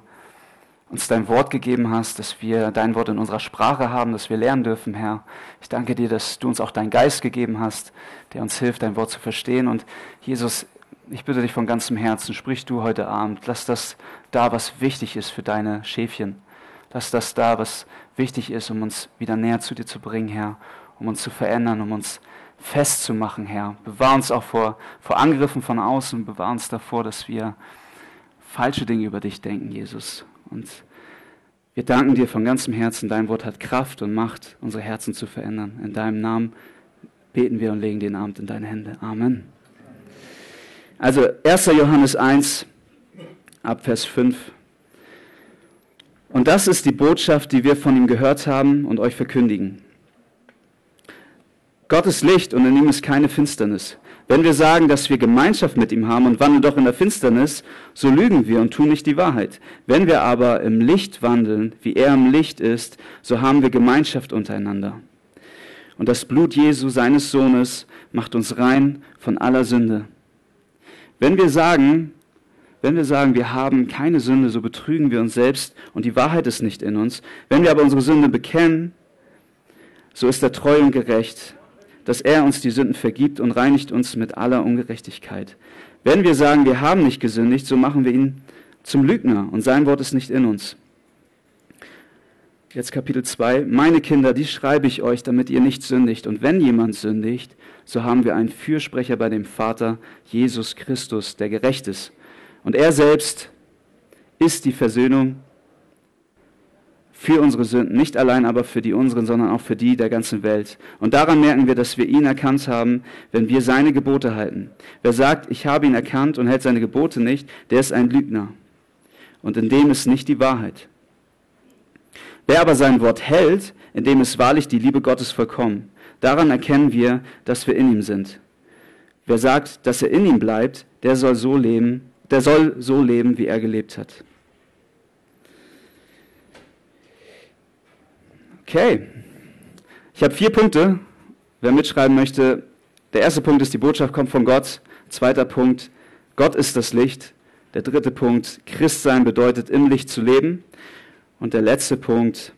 uns 0.91 1.07
dein 1.07 1.27
Wort 1.27 1.49
gegeben 1.49 1.89
hast, 1.89 2.19
dass 2.19 2.39
wir 2.39 2.69
dein 2.69 2.93
Wort 2.93 3.09
in 3.09 3.17
unserer 3.17 3.39
Sprache 3.39 3.89
haben, 3.89 4.11
dass 4.11 4.29
wir 4.29 4.37
lernen 4.37 4.63
dürfen, 4.63 4.93
Herr. 4.93 5.23
Ich 5.59 5.69
danke 5.69 5.95
dir, 5.95 6.07
dass 6.07 6.37
du 6.37 6.47
uns 6.47 6.61
auch 6.61 6.69
deinen 6.69 6.91
Geist 6.91 7.23
gegeben 7.23 7.59
hast, 7.59 7.93
der 8.33 8.43
uns 8.43 8.59
hilft, 8.59 8.83
dein 8.83 8.95
Wort 8.95 9.09
zu 9.09 9.19
verstehen. 9.19 9.67
Und 9.67 9.87
Jesus, 10.21 10.67
ich 11.09 11.25
bitte 11.25 11.41
dich 11.41 11.51
von 11.51 11.65
ganzem 11.65 11.97
Herzen, 11.97 12.35
sprich 12.35 12.63
du 12.63 12.83
heute 12.83 13.07
Abend. 13.07 13.47
Lass 13.47 13.65
das 13.65 13.97
da, 14.29 14.51
was 14.51 14.79
wichtig 14.79 15.15
ist 15.15 15.31
für 15.31 15.41
deine 15.41 15.83
Schäfchen. 15.83 16.43
Lass 16.93 17.09
das 17.09 17.33
da, 17.33 17.57
was 17.57 17.87
wichtig 18.17 18.51
ist, 18.51 18.69
um 18.69 18.83
uns 18.83 19.09
wieder 19.17 19.35
näher 19.35 19.61
zu 19.61 19.73
dir 19.73 19.87
zu 19.87 19.99
bringen, 19.99 20.27
Herr, 20.27 20.57
um 20.99 21.07
uns 21.07 21.23
zu 21.23 21.31
verändern, 21.31 21.81
um 21.81 21.91
uns 21.91 22.21
festzumachen, 22.61 23.45
Herr. 23.45 23.75
Bewahr 23.83 24.15
uns 24.15 24.31
auch 24.31 24.43
vor, 24.43 24.77
vor 24.99 25.17
Angriffen 25.17 25.61
von 25.61 25.79
außen, 25.79 26.25
bewahr 26.25 26.51
uns 26.51 26.69
davor, 26.69 27.03
dass 27.03 27.27
wir 27.27 27.55
falsche 28.47 28.85
Dinge 28.85 29.05
über 29.05 29.19
dich 29.19 29.41
denken, 29.41 29.71
Jesus. 29.71 30.25
Und 30.49 30.67
wir 31.73 31.83
danken 31.83 32.15
dir 32.15 32.27
von 32.27 32.45
ganzem 32.45 32.73
Herzen. 32.73 33.09
Dein 33.09 33.27
Wort 33.27 33.45
hat 33.45 33.59
Kraft 33.59 34.01
und 34.01 34.13
Macht, 34.13 34.57
unsere 34.61 34.83
Herzen 34.83 35.13
zu 35.13 35.25
verändern. 35.25 35.79
In 35.83 35.93
deinem 35.93 36.21
Namen 36.21 36.53
beten 37.33 37.59
wir 37.59 37.71
und 37.71 37.79
legen 37.79 37.99
den 37.99 38.15
Abend 38.15 38.39
in 38.39 38.45
deine 38.45 38.67
Hände. 38.67 38.97
Amen. 39.01 39.45
Also 40.99 41.27
1. 41.43 41.65
Johannes 41.67 42.15
1, 42.15 42.65
ab 43.63 43.83
Vers 43.83 44.05
5. 44.05 44.51
Und 46.29 46.47
das 46.47 46.67
ist 46.67 46.85
die 46.85 46.91
Botschaft, 46.91 47.51
die 47.51 47.63
wir 47.63 47.75
von 47.75 47.97
ihm 47.97 48.07
gehört 48.07 48.47
haben 48.47 48.85
und 48.85 48.99
euch 48.99 49.15
verkündigen. 49.15 49.81
Gott 51.91 52.05
ist 52.05 52.23
Licht 52.23 52.53
und 52.53 52.65
in 52.65 52.77
ihm 52.77 52.87
ist 52.87 53.03
keine 53.03 53.27
Finsternis. 53.27 53.97
Wenn 54.29 54.45
wir 54.45 54.53
sagen, 54.53 54.87
dass 54.87 55.09
wir 55.09 55.17
Gemeinschaft 55.17 55.75
mit 55.75 55.91
ihm 55.91 56.07
haben 56.07 56.25
und 56.25 56.39
wandeln 56.39 56.61
doch 56.61 56.77
in 56.77 56.85
der 56.85 56.93
Finsternis, 56.93 57.65
so 57.93 58.09
lügen 58.09 58.47
wir 58.47 58.61
und 58.61 58.73
tun 58.73 58.87
nicht 58.87 59.05
die 59.07 59.17
Wahrheit. 59.17 59.59
Wenn 59.87 60.07
wir 60.07 60.21
aber 60.21 60.61
im 60.61 60.79
Licht 60.79 61.21
wandeln, 61.21 61.75
wie 61.81 61.91
er 61.91 62.13
im 62.13 62.31
Licht 62.31 62.61
ist, 62.61 62.97
so 63.21 63.41
haben 63.41 63.61
wir 63.61 63.69
Gemeinschaft 63.69 64.31
untereinander. 64.31 65.01
Und 65.97 66.07
das 66.07 66.23
Blut 66.23 66.55
Jesu, 66.55 66.87
seines 66.87 67.29
Sohnes, 67.29 67.87
macht 68.13 68.35
uns 68.35 68.57
rein 68.57 69.03
von 69.19 69.37
aller 69.37 69.65
Sünde. 69.65 70.05
Wenn 71.19 71.37
wir 71.37 71.49
sagen, 71.49 72.13
wenn 72.81 72.95
wir 72.95 73.03
sagen, 73.03 73.35
wir 73.35 73.51
haben 73.51 73.89
keine 73.89 74.21
Sünde, 74.21 74.49
so 74.49 74.61
betrügen 74.61 75.11
wir 75.11 75.19
uns 75.19 75.33
selbst 75.33 75.75
und 75.93 76.05
die 76.05 76.15
Wahrheit 76.15 76.47
ist 76.47 76.61
nicht 76.61 76.83
in 76.83 76.95
uns. 76.95 77.21
Wenn 77.49 77.63
wir 77.63 77.71
aber 77.71 77.81
unsere 77.81 78.01
Sünde 78.01 78.29
bekennen, 78.29 78.93
so 80.13 80.29
ist 80.29 80.41
er 80.41 80.53
treu 80.53 80.79
und 80.79 80.91
gerecht 80.91 81.55
dass 82.05 82.21
er 82.21 82.43
uns 82.43 82.61
die 82.61 82.71
Sünden 82.71 82.93
vergibt 82.93 83.39
und 83.39 83.51
reinigt 83.51 83.91
uns 83.91 84.15
mit 84.15 84.37
aller 84.37 84.63
Ungerechtigkeit. 84.63 85.57
Wenn 86.03 86.23
wir 86.23 86.35
sagen, 86.35 86.65
wir 86.65 86.81
haben 86.81 87.03
nicht 87.03 87.19
gesündigt, 87.19 87.67
so 87.67 87.77
machen 87.77 88.05
wir 88.05 88.11
ihn 88.11 88.41
zum 88.83 89.03
Lügner 89.03 89.47
und 89.51 89.61
sein 89.61 89.85
Wort 89.85 90.01
ist 90.01 90.13
nicht 90.13 90.29
in 90.29 90.45
uns. 90.45 90.75
Jetzt 92.73 92.93
Kapitel 92.93 93.23
2. 93.23 93.65
Meine 93.65 93.99
Kinder, 93.99 94.33
die 94.33 94.45
schreibe 94.45 94.87
ich 94.87 95.01
euch, 95.01 95.23
damit 95.23 95.49
ihr 95.49 95.59
nicht 95.59 95.83
sündigt. 95.83 96.25
Und 96.25 96.41
wenn 96.41 96.61
jemand 96.61 96.95
sündigt, 96.95 97.55
so 97.83 98.03
haben 98.03 98.23
wir 98.23 98.33
einen 98.33 98.47
Fürsprecher 98.47 99.17
bei 99.17 99.27
dem 99.27 99.43
Vater, 99.43 99.97
Jesus 100.25 100.77
Christus, 100.77 101.35
der 101.35 101.49
gerecht 101.49 101.89
ist. 101.89 102.13
Und 102.63 102.75
er 102.75 102.93
selbst 102.93 103.49
ist 104.39 104.63
die 104.63 104.71
Versöhnung 104.71 105.35
für 107.21 107.39
unsere 107.39 107.65
Sünden, 107.65 107.95
nicht 107.95 108.17
allein 108.17 108.47
aber 108.47 108.63
für 108.63 108.81
die 108.81 108.93
unseren, 108.93 109.27
sondern 109.27 109.51
auch 109.51 109.61
für 109.61 109.75
die 109.75 109.95
der 109.95 110.09
ganzen 110.09 110.41
Welt. 110.41 110.79
Und 110.99 111.13
daran 111.13 111.39
merken 111.39 111.67
wir, 111.67 111.75
dass 111.75 111.95
wir 111.95 112.07
ihn 112.07 112.25
erkannt 112.25 112.67
haben, 112.67 113.03
wenn 113.31 113.47
wir 113.47 113.61
seine 113.61 113.93
Gebote 113.93 114.33
halten. 114.33 114.71
Wer 115.03 115.13
sagt, 115.13 115.51
ich 115.51 115.67
habe 115.67 115.85
ihn 115.85 115.93
erkannt 115.93 116.39
und 116.39 116.47
hält 116.47 116.63
seine 116.63 116.79
Gebote 116.79 117.21
nicht, 117.21 117.47
der 117.69 117.79
ist 117.79 117.93
ein 117.93 118.09
Lügner. 118.09 118.47
Und 119.43 119.55
in 119.55 119.69
dem 119.69 119.91
ist 119.91 120.07
nicht 120.07 120.29
die 120.29 120.39
Wahrheit. 120.39 120.87
Wer 122.47 122.59
aber 122.59 122.73
sein 122.73 123.01
Wort 123.01 123.21
hält, 123.21 123.75
in 123.93 124.03
dem 124.03 124.19
ist 124.19 124.39
wahrlich 124.39 124.67
die 124.67 124.79
Liebe 124.79 124.99
Gottes 124.99 125.31
vollkommen. 125.31 125.91
Daran 126.21 126.49
erkennen 126.49 126.91
wir, 126.91 127.21
dass 127.45 127.67
wir 127.67 127.75
in 127.75 127.91
ihm 127.91 128.01
sind. 128.01 128.39
Wer 129.27 129.37
sagt, 129.37 129.85
dass 129.85 130.01
er 130.01 130.09
in 130.09 130.25
ihm 130.25 130.39
bleibt, 130.39 130.87
der 131.03 131.15
soll 131.15 131.35
so 131.35 131.55
leben, 131.55 132.01
der 132.31 132.41
soll 132.41 132.77
so 132.79 132.99
leben, 132.99 133.37
wie 133.37 133.45
er 133.45 133.59
gelebt 133.59 133.99
hat. 133.99 134.23
Okay. 138.73 139.01
Ich 140.13 140.23
habe 140.23 140.33
vier 140.33 140.49
Punkte. 140.49 140.99
Wer 141.59 141.73
mitschreiben 141.73 142.15
möchte, 142.15 142.63
der 143.11 143.19
erste 143.19 143.41
Punkt 143.41 143.61
ist, 143.61 143.73
die 143.73 143.77
Botschaft 143.77 144.13
kommt 144.13 144.29
von 144.29 144.45
Gott. 144.45 144.79
Zweiter 145.09 145.43
Punkt, 145.43 145.91
Gott 146.37 146.55
ist 146.55 146.77
das 146.77 146.93
Licht. 146.93 147.33
Der 147.73 147.81
dritte 147.81 148.11
Punkt, 148.11 148.61
Christsein 148.65 149.25
bedeutet 149.25 149.69
im 149.69 149.89
Licht 149.89 150.07
zu 150.07 150.21
leben. 150.21 150.63
Und 151.41 151.53
der 151.53 151.61
letzte 151.61 151.97
Punkt, 151.97 152.53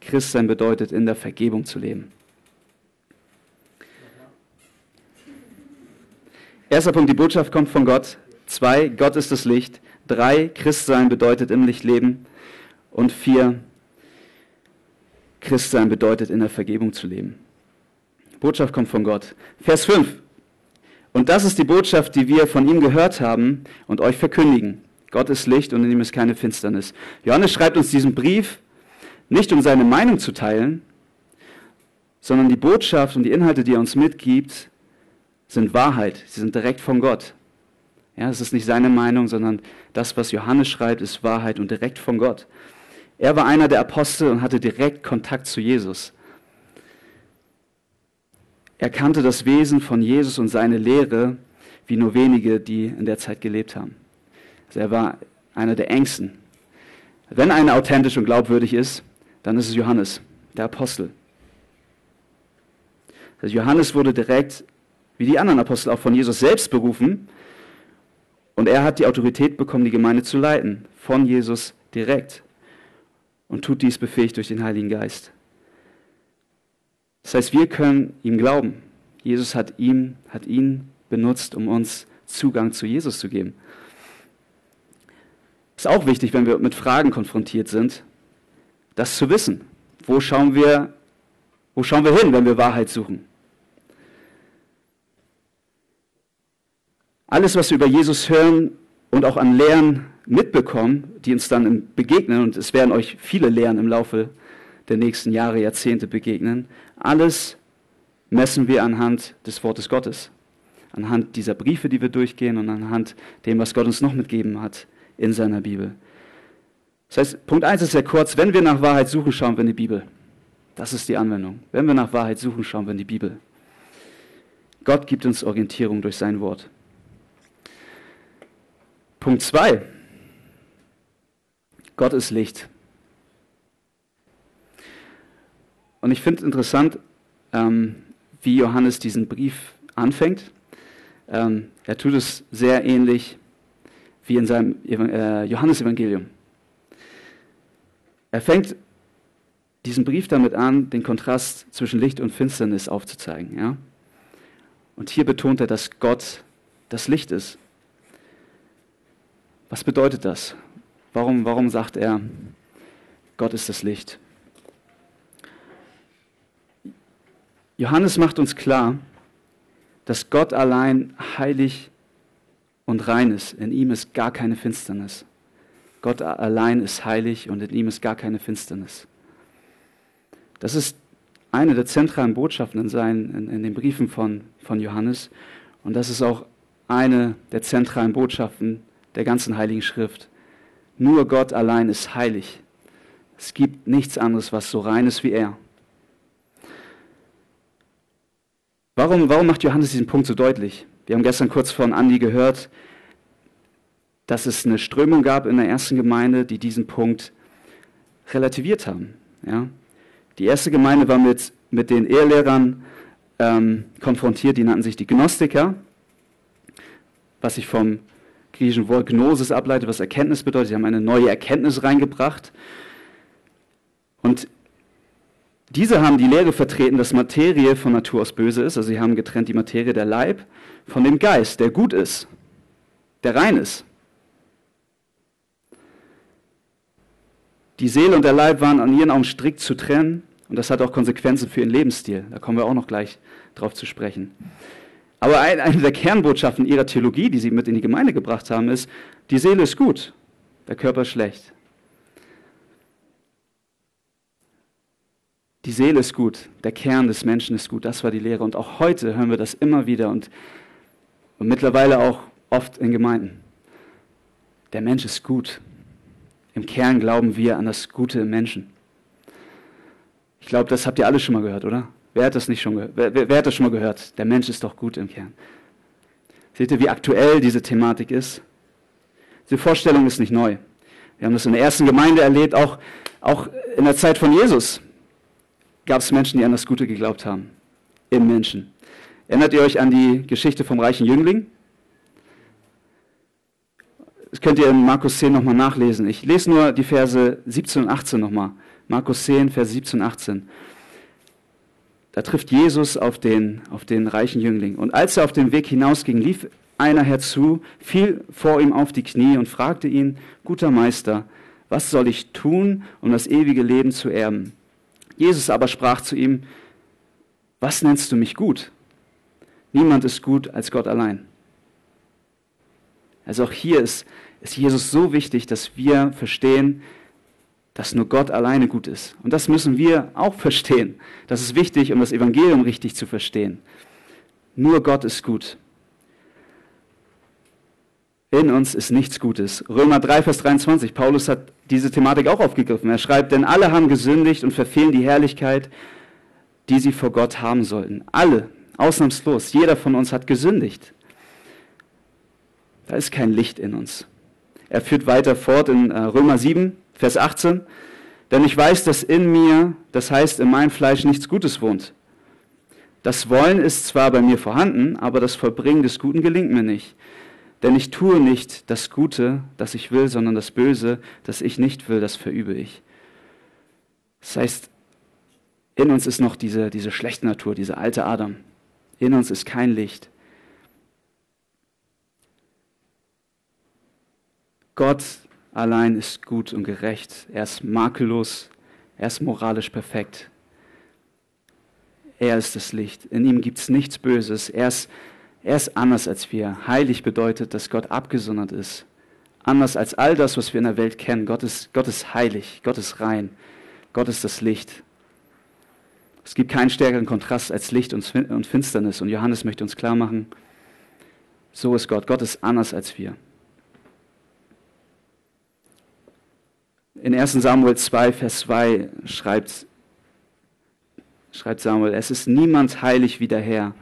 Christsein 0.00 0.46
bedeutet 0.46 0.92
in 0.92 1.06
der 1.06 1.16
Vergebung 1.16 1.64
zu 1.64 1.80
leben. 1.80 2.12
Erster 6.70 6.92
Punkt, 6.92 7.10
die 7.10 7.14
Botschaft 7.14 7.50
kommt 7.50 7.68
von 7.68 7.84
Gott. 7.84 8.16
Zwei, 8.46 8.86
Gott 8.86 9.16
ist 9.16 9.32
das 9.32 9.44
Licht. 9.44 9.80
Drei, 10.06 10.52
Christsein 10.54 11.08
bedeutet 11.08 11.50
im 11.50 11.66
Licht 11.66 11.82
leben. 11.82 12.26
Und 12.92 13.10
vier, 13.10 13.58
Christsein 15.40 15.88
bedeutet 15.88 16.30
in 16.30 16.40
der 16.40 16.48
Vergebung 16.48 16.92
zu 16.92 17.06
leben. 17.06 17.36
Botschaft 18.40 18.72
kommt 18.72 18.88
von 18.88 19.04
Gott. 19.04 19.34
Vers 19.60 19.84
5. 19.84 20.22
Und 21.12 21.28
das 21.28 21.44
ist 21.44 21.58
die 21.58 21.64
Botschaft, 21.64 22.14
die 22.14 22.28
wir 22.28 22.46
von 22.46 22.68
ihm 22.68 22.80
gehört 22.80 23.20
haben 23.20 23.64
und 23.86 24.00
euch 24.00 24.16
verkündigen. 24.16 24.82
Gott 25.10 25.30
ist 25.30 25.46
Licht 25.46 25.72
und 25.72 25.84
in 25.84 25.90
ihm 25.90 26.00
ist 26.00 26.12
keine 26.12 26.34
Finsternis. 26.34 26.92
Johannes 27.24 27.52
schreibt 27.52 27.76
uns 27.76 27.90
diesen 27.90 28.14
Brief 28.14 28.58
nicht, 29.28 29.52
um 29.52 29.62
seine 29.62 29.84
Meinung 29.84 30.18
zu 30.18 30.32
teilen, 30.32 30.82
sondern 32.20 32.48
die 32.48 32.56
Botschaft 32.56 33.16
und 33.16 33.22
die 33.22 33.32
Inhalte, 33.32 33.64
die 33.64 33.74
er 33.74 33.80
uns 33.80 33.96
mitgibt, 33.96 34.70
sind 35.48 35.72
Wahrheit. 35.72 36.22
Sie 36.26 36.40
sind 36.40 36.54
direkt 36.54 36.80
von 36.80 37.00
Gott. 37.00 37.34
Ja, 38.16 38.28
es 38.28 38.40
ist 38.40 38.52
nicht 38.52 38.64
seine 38.64 38.88
Meinung, 38.88 39.28
sondern 39.28 39.60
das, 39.92 40.16
was 40.16 40.32
Johannes 40.32 40.68
schreibt, 40.68 41.00
ist 41.00 41.22
Wahrheit 41.22 41.58
und 41.58 41.70
direkt 41.70 41.98
von 41.98 42.18
Gott. 42.18 42.46
Er 43.18 43.34
war 43.34 43.46
einer 43.46 43.68
der 43.68 43.80
Apostel 43.80 44.30
und 44.30 44.42
hatte 44.42 44.60
direkt 44.60 45.02
Kontakt 45.02 45.46
zu 45.46 45.60
Jesus. 45.60 46.12
Er 48.78 48.90
kannte 48.90 49.22
das 49.22 49.44
Wesen 49.44 49.80
von 49.80 50.00
Jesus 50.00 50.38
und 50.38 50.48
seine 50.48 50.78
Lehre 50.78 51.36
wie 51.88 51.96
nur 51.96 52.14
wenige, 52.14 52.60
die 52.60 52.86
in 52.86 53.06
der 53.06 53.18
Zeit 53.18 53.40
gelebt 53.40 53.74
haben. 53.74 53.96
Also 54.68 54.80
er 54.80 54.90
war 54.90 55.18
einer 55.54 55.74
der 55.74 55.90
Ängsten. 55.90 56.38
Wenn 57.30 57.50
einer 57.50 57.74
authentisch 57.74 58.16
und 58.16 58.24
glaubwürdig 58.24 58.72
ist, 58.74 59.02
dann 59.42 59.56
ist 59.58 59.68
es 59.68 59.74
Johannes, 59.74 60.20
der 60.56 60.66
Apostel. 60.66 61.10
Also 63.40 63.54
Johannes 63.54 63.94
wurde 63.94 64.14
direkt, 64.14 64.64
wie 65.16 65.26
die 65.26 65.38
anderen 65.38 65.58
Apostel, 65.58 65.90
auch 65.90 65.98
von 65.98 66.14
Jesus 66.14 66.38
selbst 66.38 66.70
berufen. 66.70 67.28
Und 68.54 68.68
er 68.68 68.82
hat 68.84 68.98
die 68.98 69.06
Autorität 69.06 69.56
bekommen, 69.56 69.84
die 69.84 69.90
Gemeinde 69.90 70.22
zu 70.22 70.38
leiten, 70.38 70.84
von 70.96 71.26
Jesus 71.26 71.74
direkt. 71.94 72.42
Und 73.48 73.64
tut 73.64 73.82
dies 73.82 73.98
befähigt 73.98 74.36
durch 74.36 74.48
den 74.48 74.62
Heiligen 74.62 74.88
Geist. 74.88 75.32
Das 77.22 77.34
heißt, 77.34 77.52
wir 77.52 77.66
können 77.66 78.14
ihm 78.22 78.38
glauben. 78.38 78.82
Jesus 79.22 79.54
hat 79.54 79.78
ihn, 79.78 80.16
hat 80.28 80.46
ihn 80.46 80.88
benutzt, 81.10 81.54
um 81.54 81.68
uns 81.68 82.06
Zugang 82.26 82.72
zu 82.72 82.86
Jesus 82.86 83.18
zu 83.18 83.28
geben. 83.28 83.54
Ist 85.76 85.86
auch 85.86 86.06
wichtig, 86.06 86.32
wenn 86.32 86.46
wir 86.46 86.58
mit 86.58 86.74
Fragen 86.74 87.10
konfrontiert 87.10 87.68
sind, 87.68 88.02
das 88.94 89.16
zu 89.16 89.30
wissen. 89.30 89.62
Wo 90.06 90.20
schauen 90.20 90.54
wir, 90.54 90.94
wo 91.74 91.82
schauen 91.82 92.04
wir 92.04 92.16
hin, 92.16 92.32
wenn 92.32 92.44
wir 92.44 92.56
Wahrheit 92.56 92.88
suchen? 92.88 93.24
Alles, 97.26 97.54
was 97.56 97.70
wir 97.70 97.76
über 97.76 97.86
Jesus 97.86 98.30
hören 98.30 98.77
und 99.10 99.24
auch 99.24 99.36
an 99.36 99.56
Lehren 99.56 100.06
mitbekommen, 100.26 101.04
die 101.24 101.32
uns 101.32 101.48
dann 101.48 101.88
begegnen, 101.96 102.42
und 102.42 102.56
es 102.56 102.74
werden 102.74 102.92
euch 102.92 103.16
viele 103.18 103.48
Lehren 103.48 103.78
im 103.78 103.88
Laufe 103.88 104.30
der 104.88 104.96
nächsten 104.96 105.32
Jahre, 105.32 105.60
Jahrzehnte 105.60 106.06
begegnen, 106.06 106.66
alles 106.96 107.56
messen 108.30 108.68
wir 108.68 108.82
anhand 108.82 109.34
des 109.46 109.62
Wortes 109.64 109.88
Gottes, 109.88 110.30
anhand 110.92 111.36
dieser 111.36 111.54
Briefe, 111.54 111.88
die 111.88 112.00
wir 112.00 112.08
durchgehen 112.08 112.56
und 112.58 112.68
anhand 112.68 113.16
dem, 113.46 113.58
was 113.58 113.74
Gott 113.74 113.86
uns 113.86 114.00
noch 114.00 114.12
mitgeben 114.12 114.60
hat 114.60 114.86
in 115.16 115.32
seiner 115.32 115.60
Bibel. 115.60 115.94
Das 117.08 117.18
heißt, 117.18 117.46
Punkt 117.46 117.64
1 117.64 117.82
ist 117.82 117.92
sehr 117.92 118.02
kurz, 118.02 118.36
wenn 118.36 118.52
wir 118.52 118.60
nach 118.60 118.82
Wahrheit 118.82 119.08
suchen, 119.08 119.32
schauen 119.32 119.56
wir 119.56 119.62
in 119.62 119.68
die 119.68 119.72
Bibel. 119.72 120.04
Das 120.74 120.92
ist 120.92 121.08
die 121.08 121.16
Anwendung. 121.16 121.60
Wenn 121.72 121.86
wir 121.86 121.94
nach 121.94 122.12
Wahrheit 122.12 122.38
suchen, 122.38 122.62
schauen 122.62 122.86
wir 122.86 122.92
in 122.92 122.98
die 122.98 123.04
Bibel. 123.04 123.38
Gott 124.84 125.06
gibt 125.06 125.26
uns 125.26 125.42
Orientierung 125.42 126.02
durch 126.02 126.16
sein 126.16 126.40
Wort. 126.40 126.70
Punkt 129.20 129.42
2. 129.42 129.82
Gott 131.96 132.12
ist 132.12 132.30
Licht. 132.30 132.68
Und 136.00 136.12
ich 136.12 136.22
finde 136.22 136.38
es 136.38 136.44
interessant, 136.44 136.98
ähm, 137.52 137.96
wie 138.42 138.56
Johannes 138.56 138.98
diesen 138.98 139.26
Brief 139.26 139.74
anfängt. 139.96 140.52
Ähm, 141.28 141.70
er 141.84 141.96
tut 141.96 142.14
es 142.14 142.44
sehr 142.50 142.84
ähnlich 142.84 143.36
wie 144.24 144.36
in 144.36 144.46
seinem 144.46 144.76
äh, 144.86 145.44
Johannesevangelium. 145.44 146.26
Er 148.30 148.40
fängt 148.40 148.76
diesen 149.84 150.04
Brief 150.04 150.28
damit 150.28 150.54
an, 150.54 150.90
den 150.90 151.02
Kontrast 151.02 151.66
zwischen 151.74 151.98
Licht 151.98 152.20
und 152.20 152.30
Finsternis 152.30 152.88
aufzuzeigen. 152.88 153.58
Ja? 153.58 153.76
Und 154.96 155.10
hier 155.10 155.24
betont 155.24 155.60
er, 155.60 155.66
dass 155.66 155.98
Gott 155.98 156.44
das 156.88 157.08
Licht 157.08 157.32
ist. 157.32 157.58
Was 159.68 159.84
bedeutet 159.84 160.24
das? 160.24 160.54
Warum, 161.12 161.44
warum 161.44 161.68
sagt 161.68 161.96
er, 161.96 162.20
Gott 163.36 163.54
ist 163.54 163.68
das 163.68 163.82
Licht? 163.82 164.18
Johannes 167.76 168.18
macht 168.18 168.38
uns 168.38 168.56
klar, 168.56 168.96
dass 170.04 170.30
Gott 170.30 170.52
allein 170.52 171.14
heilig 171.36 171.90
und 172.86 173.06
rein 173.06 173.30
ist. 173.30 173.52
In 173.52 173.72
ihm 173.72 173.90
ist 173.90 174.14
gar 174.14 174.32
keine 174.32 174.56
Finsternis. 174.56 175.24
Gott 176.00 176.22
allein 176.22 176.80
ist 176.80 177.04
heilig 177.04 177.50
und 177.50 177.62
in 177.62 177.70
ihm 177.70 177.88
ist 177.88 178.00
gar 178.00 178.16
keine 178.16 178.38
Finsternis. 178.38 179.06
Das 180.60 180.74
ist 180.74 180.96
eine 181.52 181.74
der 181.74 181.86
zentralen 181.86 182.34
Botschaften 182.34 182.80
in, 182.80 182.88
seinen, 182.88 183.34
in, 183.34 183.50
in 183.50 183.62
den 183.62 183.74
Briefen 183.74 184.08
von, 184.08 184.42
von 184.62 184.80
Johannes. 184.80 185.30
Und 185.84 185.94
das 185.94 186.08
ist 186.08 186.22
auch 186.22 186.46
eine 186.88 187.34
der 187.52 187.62
zentralen 187.62 188.12
Botschaften 188.12 188.82
der 189.18 189.24
ganzen 189.24 189.58
Heiligen 189.58 189.82
Schrift. 189.82 190.28
Nur 190.96 191.26
Gott 191.26 191.52
allein 191.52 191.88
ist 191.88 192.14
heilig. 192.14 192.60
Es 193.36 193.52
gibt 193.52 193.88
nichts 193.88 194.16
anderes, 194.16 194.52
was 194.52 194.70
so 194.70 194.78
rein 194.78 195.08
ist 195.08 195.24
wie 195.24 195.32
er. 195.32 195.58
Warum, 198.94 199.28
warum 199.28 199.48
macht 199.48 199.64
Johannes 199.64 199.90
diesen 199.90 200.06
Punkt 200.06 200.28
so 200.28 200.34
deutlich? 200.34 200.86
Wir 201.06 201.16
haben 201.16 201.24
gestern 201.24 201.48
kurz 201.48 201.72
von 201.72 201.92
Andi 201.92 202.20
gehört, 202.20 202.70
dass 204.26 204.46
es 204.46 204.64
eine 204.64 204.78
Strömung 204.78 205.22
gab 205.22 205.46
in 205.46 205.56
der 205.56 205.68
ersten 205.68 205.96
Gemeinde, 205.96 206.44
die 206.44 206.58
diesen 206.58 206.86
Punkt 206.86 207.32
relativiert 208.32 208.86
haben. 208.86 209.14
Ja? 209.44 209.66
Die 210.38 210.44
erste 210.44 210.70
Gemeinde 210.70 211.08
war 211.08 211.18
mit, 211.18 211.52
mit 211.72 211.90
den 211.90 212.06
Ehelehrern 212.06 212.84
ähm, 213.40 213.84
konfrontiert, 214.00 214.56
die 214.56 214.64
nannten 214.64 214.84
sich 214.84 214.94
die 214.94 215.08
Gnostiker, 215.08 215.74
was 217.40 217.56
sich 217.56 217.66
vom 217.66 217.98
griechischen 218.58 218.88
Wort 218.88 219.08
Gnosis 219.08 219.52
ableitet, 219.52 219.88
was 219.88 220.00
Erkenntnis 220.00 220.42
bedeutet. 220.42 220.68
Sie 220.68 220.74
haben 220.74 220.84
eine 220.84 221.00
neue 221.00 221.28
Erkenntnis 221.28 221.82
reingebracht. 221.82 222.52
Und 224.22 224.48
diese 225.70 226.02
haben 226.02 226.18
die 226.18 226.26
Lehre 226.26 226.52
vertreten, 226.52 226.98
dass 226.98 227.12
Materie 227.12 227.76
von 227.76 227.92
Natur 227.92 228.22
aus 228.22 228.32
böse 228.32 228.62
ist. 228.62 228.76
Also 228.76 228.88
sie 228.88 229.00
haben 229.00 229.16
getrennt 229.16 229.48
die 229.48 229.54
Materie, 229.54 229.92
der 229.92 230.04
Leib, 230.04 230.44
von 230.86 231.04
dem 231.04 231.18
Geist, 231.18 231.60
der 231.60 231.70
gut 231.70 231.92
ist, 231.92 232.26
der 233.22 233.36
rein 233.36 233.56
ist. 233.56 233.84
Die 237.80 237.88
Seele 237.88 238.16
und 238.16 238.24
der 238.24 238.32
Leib 238.32 238.60
waren 238.60 238.80
an 238.80 238.98
ihren 238.98 239.10
Augen 239.10 239.24
strikt 239.24 239.60
zu 239.60 239.74
trennen 239.74 240.24
und 240.48 240.56
das 240.56 240.70
hat 240.70 240.82
auch 240.82 240.90
Konsequenzen 240.90 241.48
für 241.48 241.60
ihren 241.60 241.70
Lebensstil. 241.70 242.24
Da 242.30 242.38
kommen 242.38 242.58
wir 242.58 242.64
auch 242.64 242.74
noch 242.74 242.88
gleich 242.88 243.18
drauf 243.54 243.74
zu 243.74 243.86
sprechen. 243.86 244.32
Aber 245.20 245.40
eine 245.40 245.78
der 245.78 245.92
Kernbotschaften 245.92 246.64
ihrer 246.64 246.86
Theologie, 246.86 247.28
die 247.28 247.38
sie 247.38 247.50
mit 247.50 247.66
in 247.66 247.74
die 247.74 247.80
Gemeinde 247.80 248.12
gebracht 248.12 248.50
haben, 248.50 248.68
ist, 248.68 248.88
die 249.30 249.38
Seele 249.38 249.64
ist 249.64 249.76
gut, 249.76 250.12
der 250.68 250.76
Körper 250.76 251.02
ist 251.02 251.08
schlecht. 251.08 251.52
Die 255.64 255.72
Seele 255.72 256.00
ist 256.00 256.14
gut, 256.14 256.48
der 256.62 256.72
Kern 256.72 257.08
des 257.08 257.24
Menschen 257.24 257.56
ist 257.56 257.68
gut, 257.68 257.84
das 257.84 258.04
war 258.04 258.10
die 258.10 258.20
Lehre. 258.20 258.44
Und 258.44 258.54
auch 258.54 258.78
heute 258.78 259.16
hören 259.16 259.28
wir 259.28 259.36
das 259.36 259.54
immer 259.54 259.86
wieder 259.86 260.08
und, 260.08 260.30
und 261.38 261.48
mittlerweile 261.48 261.98
auch 261.98 262.20
oft 262.48 262.78
in 262.78 262.92
Gemeinden. 262.92 263.40
Der 264.72 264.80
Mensch 264.80 265.04
ist 265.04 265.24
gut. 265.24 265.60
Im 266.54 266.64
Kern 266.64 267.00
glauben 267.00 267.36
wir 267.36 267.58
an 267.58 267.66
das 267.66 267.88
Gute 267.88 268.20
im 268.20 268.30
Menschen. 268.30 268.70
Ich 270.40 270.46
glaube, 270.46 270.70
das 270.70 270.86
habt 270.86 270.98
ihr 270.98 271.06
alle 271.06 271.20
schon 271.20 271.34
mal 271.34 271.42
gehört, 271.42 271.64
oder? 271.64 271.88
Wer 272.18 272.26
hat 272.26 272.34
das 272.34 272.48
nicht 272.48 272.60
schon? 272.60 272.76
Wer, 272.96 273.14
wer, 273.14 273.28
wer 273.28 273.38
hat 273.38 273.46
das 273.46 273.54
schon 273.54 273.66
mal 273.66 273.70
gehört? 273.70 274.18
Der 274.18 274.24
Mensch 274.24 274.48
ist 274.48 274.64
doch 274.64 274.74
gut 274.74 274.96
im 274.96 275.08
Kern. 275.08 275.32
Seht 276.52 276.72
ihr, 276.72 276.80
wie 276.80 276.88
aktuell 276.88 277.40
diese 277.40 277.62
Thematik 277.62 278.10
ist? 278.10 278.42
Diese 279.48 279.56
Vorstellung 279.56 280.04
ist 280.04 280.18
nicht 280.18 280.32
neu. 280.32 280.56
Wir 281.18 281.26
haben 281.26 281.32
das 281.32 281.46
in 281.46 281.52
der 281.52 281.62
ersten 281.62 281.86
Gemeinde 281.86 282.22
erlebt, 282.22 282.56
auch, 282.56 282.78
auch 283.20 283.48
in 283.76 283.84
der 283.84 283.94
Zeit 283.94 284.18
von 284.18 284.32
Jesus 284.32 284.80
gab 285.86 286.00
es 286.00 286.10
Menschen, 286.10 286.38
die 286.38 286.44
an 286.44 286.50
das 286.50 286.66
Gute 286.66 286.88
geglaubt 286.88 287.24
haben. 287.24 287.50
Im 288.10 288.26
Menschen. 288.26 288.72
Erinnert 289.28 289.52
ihr 289.52 289.62
euch 289.62 289.78
an 289.78 289.92
die 289.92 290.26
Geschichte 290.26 290.64
vom 290.64 290.80
reichen 290.80 291.06
Jüngling? 291.06 291.46
Das 294.32 294.40
könnt 294.40 294.58
ihr 294.58 294.68
in 294.68 294.84
Markus 294.84 295.18
10 295.18 295.32
nochmal 295.32 295.54
nachlesen. 295.54 296.08
Ich 296.08 296.24
lese 296.24 296.50
nur 296.50 296.72
die 296.72 296.82
Verse 296.82 297.38
17 297.46 297.84
und 297.84 297.88
18 297.88 298.18
nochmal. 298.18 298.50
Markus 298.88 299.24
10, 299.24 299.50
Verse 299.50 299.72
17 299.72 300.00
und 300.00 300.06
18. 300.06 300.48
Da 302.18 302.22
trifft 302.22 302.50
Jesus 302.50 302.96
auf 302.96 303.20
den, 303.20 303.60
auf 303.70 303.84
den 303.84 304.08
reichen 304.08 304.42
Jüngling. 304.42 304.74
Und 304.74 304.92
als 304.92 305.16
er 305.16 305.22
auf 305.22 305.30
den 305.30 305.52
Weg 305.52 305.68
hinausging, 305.68 306.18
lief 306.18 306.48
einer 306.76 307.04
herzu, 307.04 307.62
fiel 307.78 308.24
vor 308.32 308.60
ihm 308.60 308.72
auf 308.72 308.90
die 308.90 309.04
Knie 309.04 309.36
und 309.36 309.48
fragte 309.48 309.86
ihn, 309.86 310.18
guter 310.42 310.72
Meister, 310.72 311.28
was 311.68 311.92
soll 311.92 312.08
ich 312.08 312.32
tun, 312.32 312.82
um 313.00 313.12
das 313.12 313.28
ewige 313.28 313.62
Leben 313.62 313.92
zu 313.92 314.08
erben? 314.08 314.52
Jesus 315.16 315.48
aber 315.48 315.68
sprach 315.68 316.00
zu 316.00 316.16
ihm, 316.16 316.42
was 317.60 317.82
nennst 317.82 318.10
du 318.10 318.16
mich 318.16 318.34
gut? 318.34 318.72
Niemand 319.72 320.04
ist 320.04 320.20
gut 320.20 320.50
als 320.50 320.72
Gott 320.72 320.88
allein. 320.88 321.24
Also 323.26 323.44
auch 323.44 323.52
hier 323.52 323.80
ist, 323.80 324.06
ist 324.40 324.56
Jesus 324.56 324.90
so 324.90 325.12
wichtig, 325.12 325.46
dass 325.46 325.76
wir 325.76 326.10
verstehen, 326.14 326.82
dass 327.78 327.94
nur 327.94 328.08
Gott 328.08 328.32
alleine 328.32 328.66
gut 328.66 328.88
ist. 328.88 329.14
Und 329.22 329.32
das 329.32 329.46
müssen 329.46 329.78
wir 329.78 330.10
auch 330.14 330.34
verstehen. 330.34 330.96
Das 331.28 331.40
ist 331.40 331.54
wichtig, 331.54 331.92
um 331.92 332.00
das 332.00 332.10
Evangelium 332.10 332.62
richtig 332.62 332.96
zu 332.96 333.06
verstehen. 333.06 333.60
Nur 334.56 334.82
Gott 334.82 335.04
ist 335.04 335.22
gut. 335.22 335.58
In 338.32 338.50
uns 338.50 338.74
ist 338.74 338.90
nichts 338.90 339.20
Gutes. 339.20 339.64
Römer 339.68 340.00
3, 340.00 340.24
Vers 340.24 340.38
23. 340.38 340.92
Paulus 340.92 341.28
hat 341.28 341.52
diese 341.70 341.92
Thematik 341.92 342.26
auch 342.26 342.40
aufgegriffen. 342.40 342.90
Er 342.90 342.98
schreibt, 342.98 343.30
denn 343.30 343.44
alle 343.44 343.70
haben 343.70 343.86
gesündigt 343.86 344.42
und 344.42 344.50
verfehlen 344.50 344.90
die 344.90 345.04
Herrlichkeit, 345.04 345.70
die 346.68 346.80
sie 346.80 346.90
vor 346.90 347.12
Gott 347.12 347.42
haben 347.42 347.62
sollten. 347.62 348.02
Alle, 348.10 348.48
ausnahmslos. 348.76 349.52
Jeder 349.52 349.76
von 349.76 349.94
uns 349.94 350.12
hat 350.12 350.26
gesündigt. 350.26 350.94
Da 352.88 352.96
ist 352.96 353.12
kein 353.12 353.32
Licht 353.32 353.60
in 353.60 353.74
uns. 353.74 354.08
Er 354.68 354.80
führt 354.80 355.06
weiter 355.06 355.36
fort 355.36 355.68
in 355.68 355.92
äh, 355.92 356.00
Römer 356.00 356.38
7, 356.38 356.76
Vers 356.98 357.16
18. 357.16 357.62
Denn 358.30 358.44
ich 358.44 358.54
weiß, 358.54 358.84
dass 358.84 359.02
in 359.02 359.32
mir, 359.32 359.74
das 359.92 360.10
heißt 360.10 360.40
in 360.40 360.50
meinem 360.50 360.70
Fleisch, 360.70 361.04
nichts 361.04 361.28
Gutes 361.28 361.62
wohnt. 361.62 361.94
Das 363.02 363.30
Wollen 363.30 363.58
ist 363.58 363.86
zwar 363.86 364.10
bei 364.10 364.20
mir 364.20 364.36
vorhanden, 364.36 364.96
aber 364.96 365.20
das 365.20 365.36
Vollbringen 365.36 365.82
des 365.82 365.98
Guten 365.98 366.20
gelingt 366.20 366.50
mir 366.50 366.64
nicht. 366.64 366.94
Denn 367.62 367.74
ich 367.74 367.90
tue 367.90 368.20
nicht 368.20 368.68
das 368.70 368.90
Gute, 368.90 369.42
das 369.56 369.74
ich 369.74 369.90
will, 369.90 370.08
sondern 370.08 370.34
das 370.34 370.50
Böse, 370.50 370.98
das 371.24 371.40
ich 371.40 371.58
nicht 371.58 371.88
will, 371.88 372.00
das 372.00 372.16
verübe 372.16 372.52
ich. 372.52 372.82
Das 374.20 374.36
heißt, 374.36 374.70
in 375.76 375.90
uns 375.90 376.06
ist 376.06 376.20
noch 376.20 376.36
diese, 376.36 376.70
diese 376.70 376.90
schlechte 376.90 377.26
Natur, 377.26 377.54
dieser 377.54 377.78
alte 377.78 378.04
Adam. 378.04 378.36
In 378.98 379.14
uns 379.14 379.30
ist 379.30 379.46
kein 379.46 379.72
Licht. 379.72 380.10
Gott 384.74 385.04
allein 385.58 385.96
ist 385.96 386.24
gut 386.24 386.52
und 386.52 386.64
gerecht. 386.64 387.26
Er 387.32 387.42
ist 387.42 387.64
makellos. 387.64 388.50
Er 388.96 389.08
ist 389.08 389.20
moralisch 389.20 389.70
perfekt. 389.70 390.30
Er 392.18 392.38
ist 392.38 392.56
das 392.56 392.72
Licht. 392.72 393.04
In 393.06 393.24
ihm 393.24 393.40
gibt 393.40 393.58
es 393.58 393.68
nichts 393.68 393.98
Böses. 393.98 394.48
Er 394.48 394.68
ist 394.68 394.88
er 395.42 395.56
ist 395.56 395.76
anders 395.76 396.08
als 396.08 396.32
wir. 396.32 396.66
Heilig 396.66 397.02
bedeutet, 397.02 397.54
dass 397.54 397.70
Gott 397.70 397.90
abgesondert 397.90 398.52
ist. 398.52 398.86
Anders 399.42 399.76
als 399.76 399.94
all 399.94 400.14
das, 400.14 400.36
was 400.36 400.52
wir 400.52 400.58
in 400.58 400.64
der 400.64 400.76
Welt 400.76 400.98
kennen. 400.98 401.26
Gott 401.26 401.42
ist, 401.42 401.72
Gott 401.72 401.88
ist 401.88 402.12
heilig, 402.12 402.60
Gott 402.64 402.76
ist 402.76 403.00
rein, 403.00 403.30
Gott 403.92 404.08
ist 404.08 404.24
das 404.24 404.40
Licht. 404.40 404.82
Es 406.24 406.34
gibt 406.34 406.50
keinen 406.50 406.68
stärkeren 406.68 407.06
Kontrast 407.06 407.50
als 407.50 407.70
Licht 407.70 407.94
und 407.94 408.04
Finsternis. 408.46 409.00
Und 409.00 409.08
Johannes 409.08 409.44
möchte 409.44 409.64
uns 409.64 409.76
klar 409.76 409.94
machen, 409.94 410.26
so 411.52 411.74
ist 411.74 411.88
Gott. 411.88 412.06
Gott 412.06 412.20
ist 412.20 412.44
anders 412.44 412.74
als 412.74 412.98
wir. 412.98 413.16
In 417.02 417.14
1 417.14 417.32
Samuel 417.32 417.76
2, 417.76 418.12
Vers 418.12 418.40
2 418.40 418.88
schreibt, 419.04 419.66
schreibt 421.30 421.60
Samuel, 421.60 421.94
es 421.94 422.10
ist 422.10 422.26
niemand 422.26 422.82
heilig 422.82 423.20
wie 423.20 423.28
der 423.28 423.40
Herr. 423.40 423.74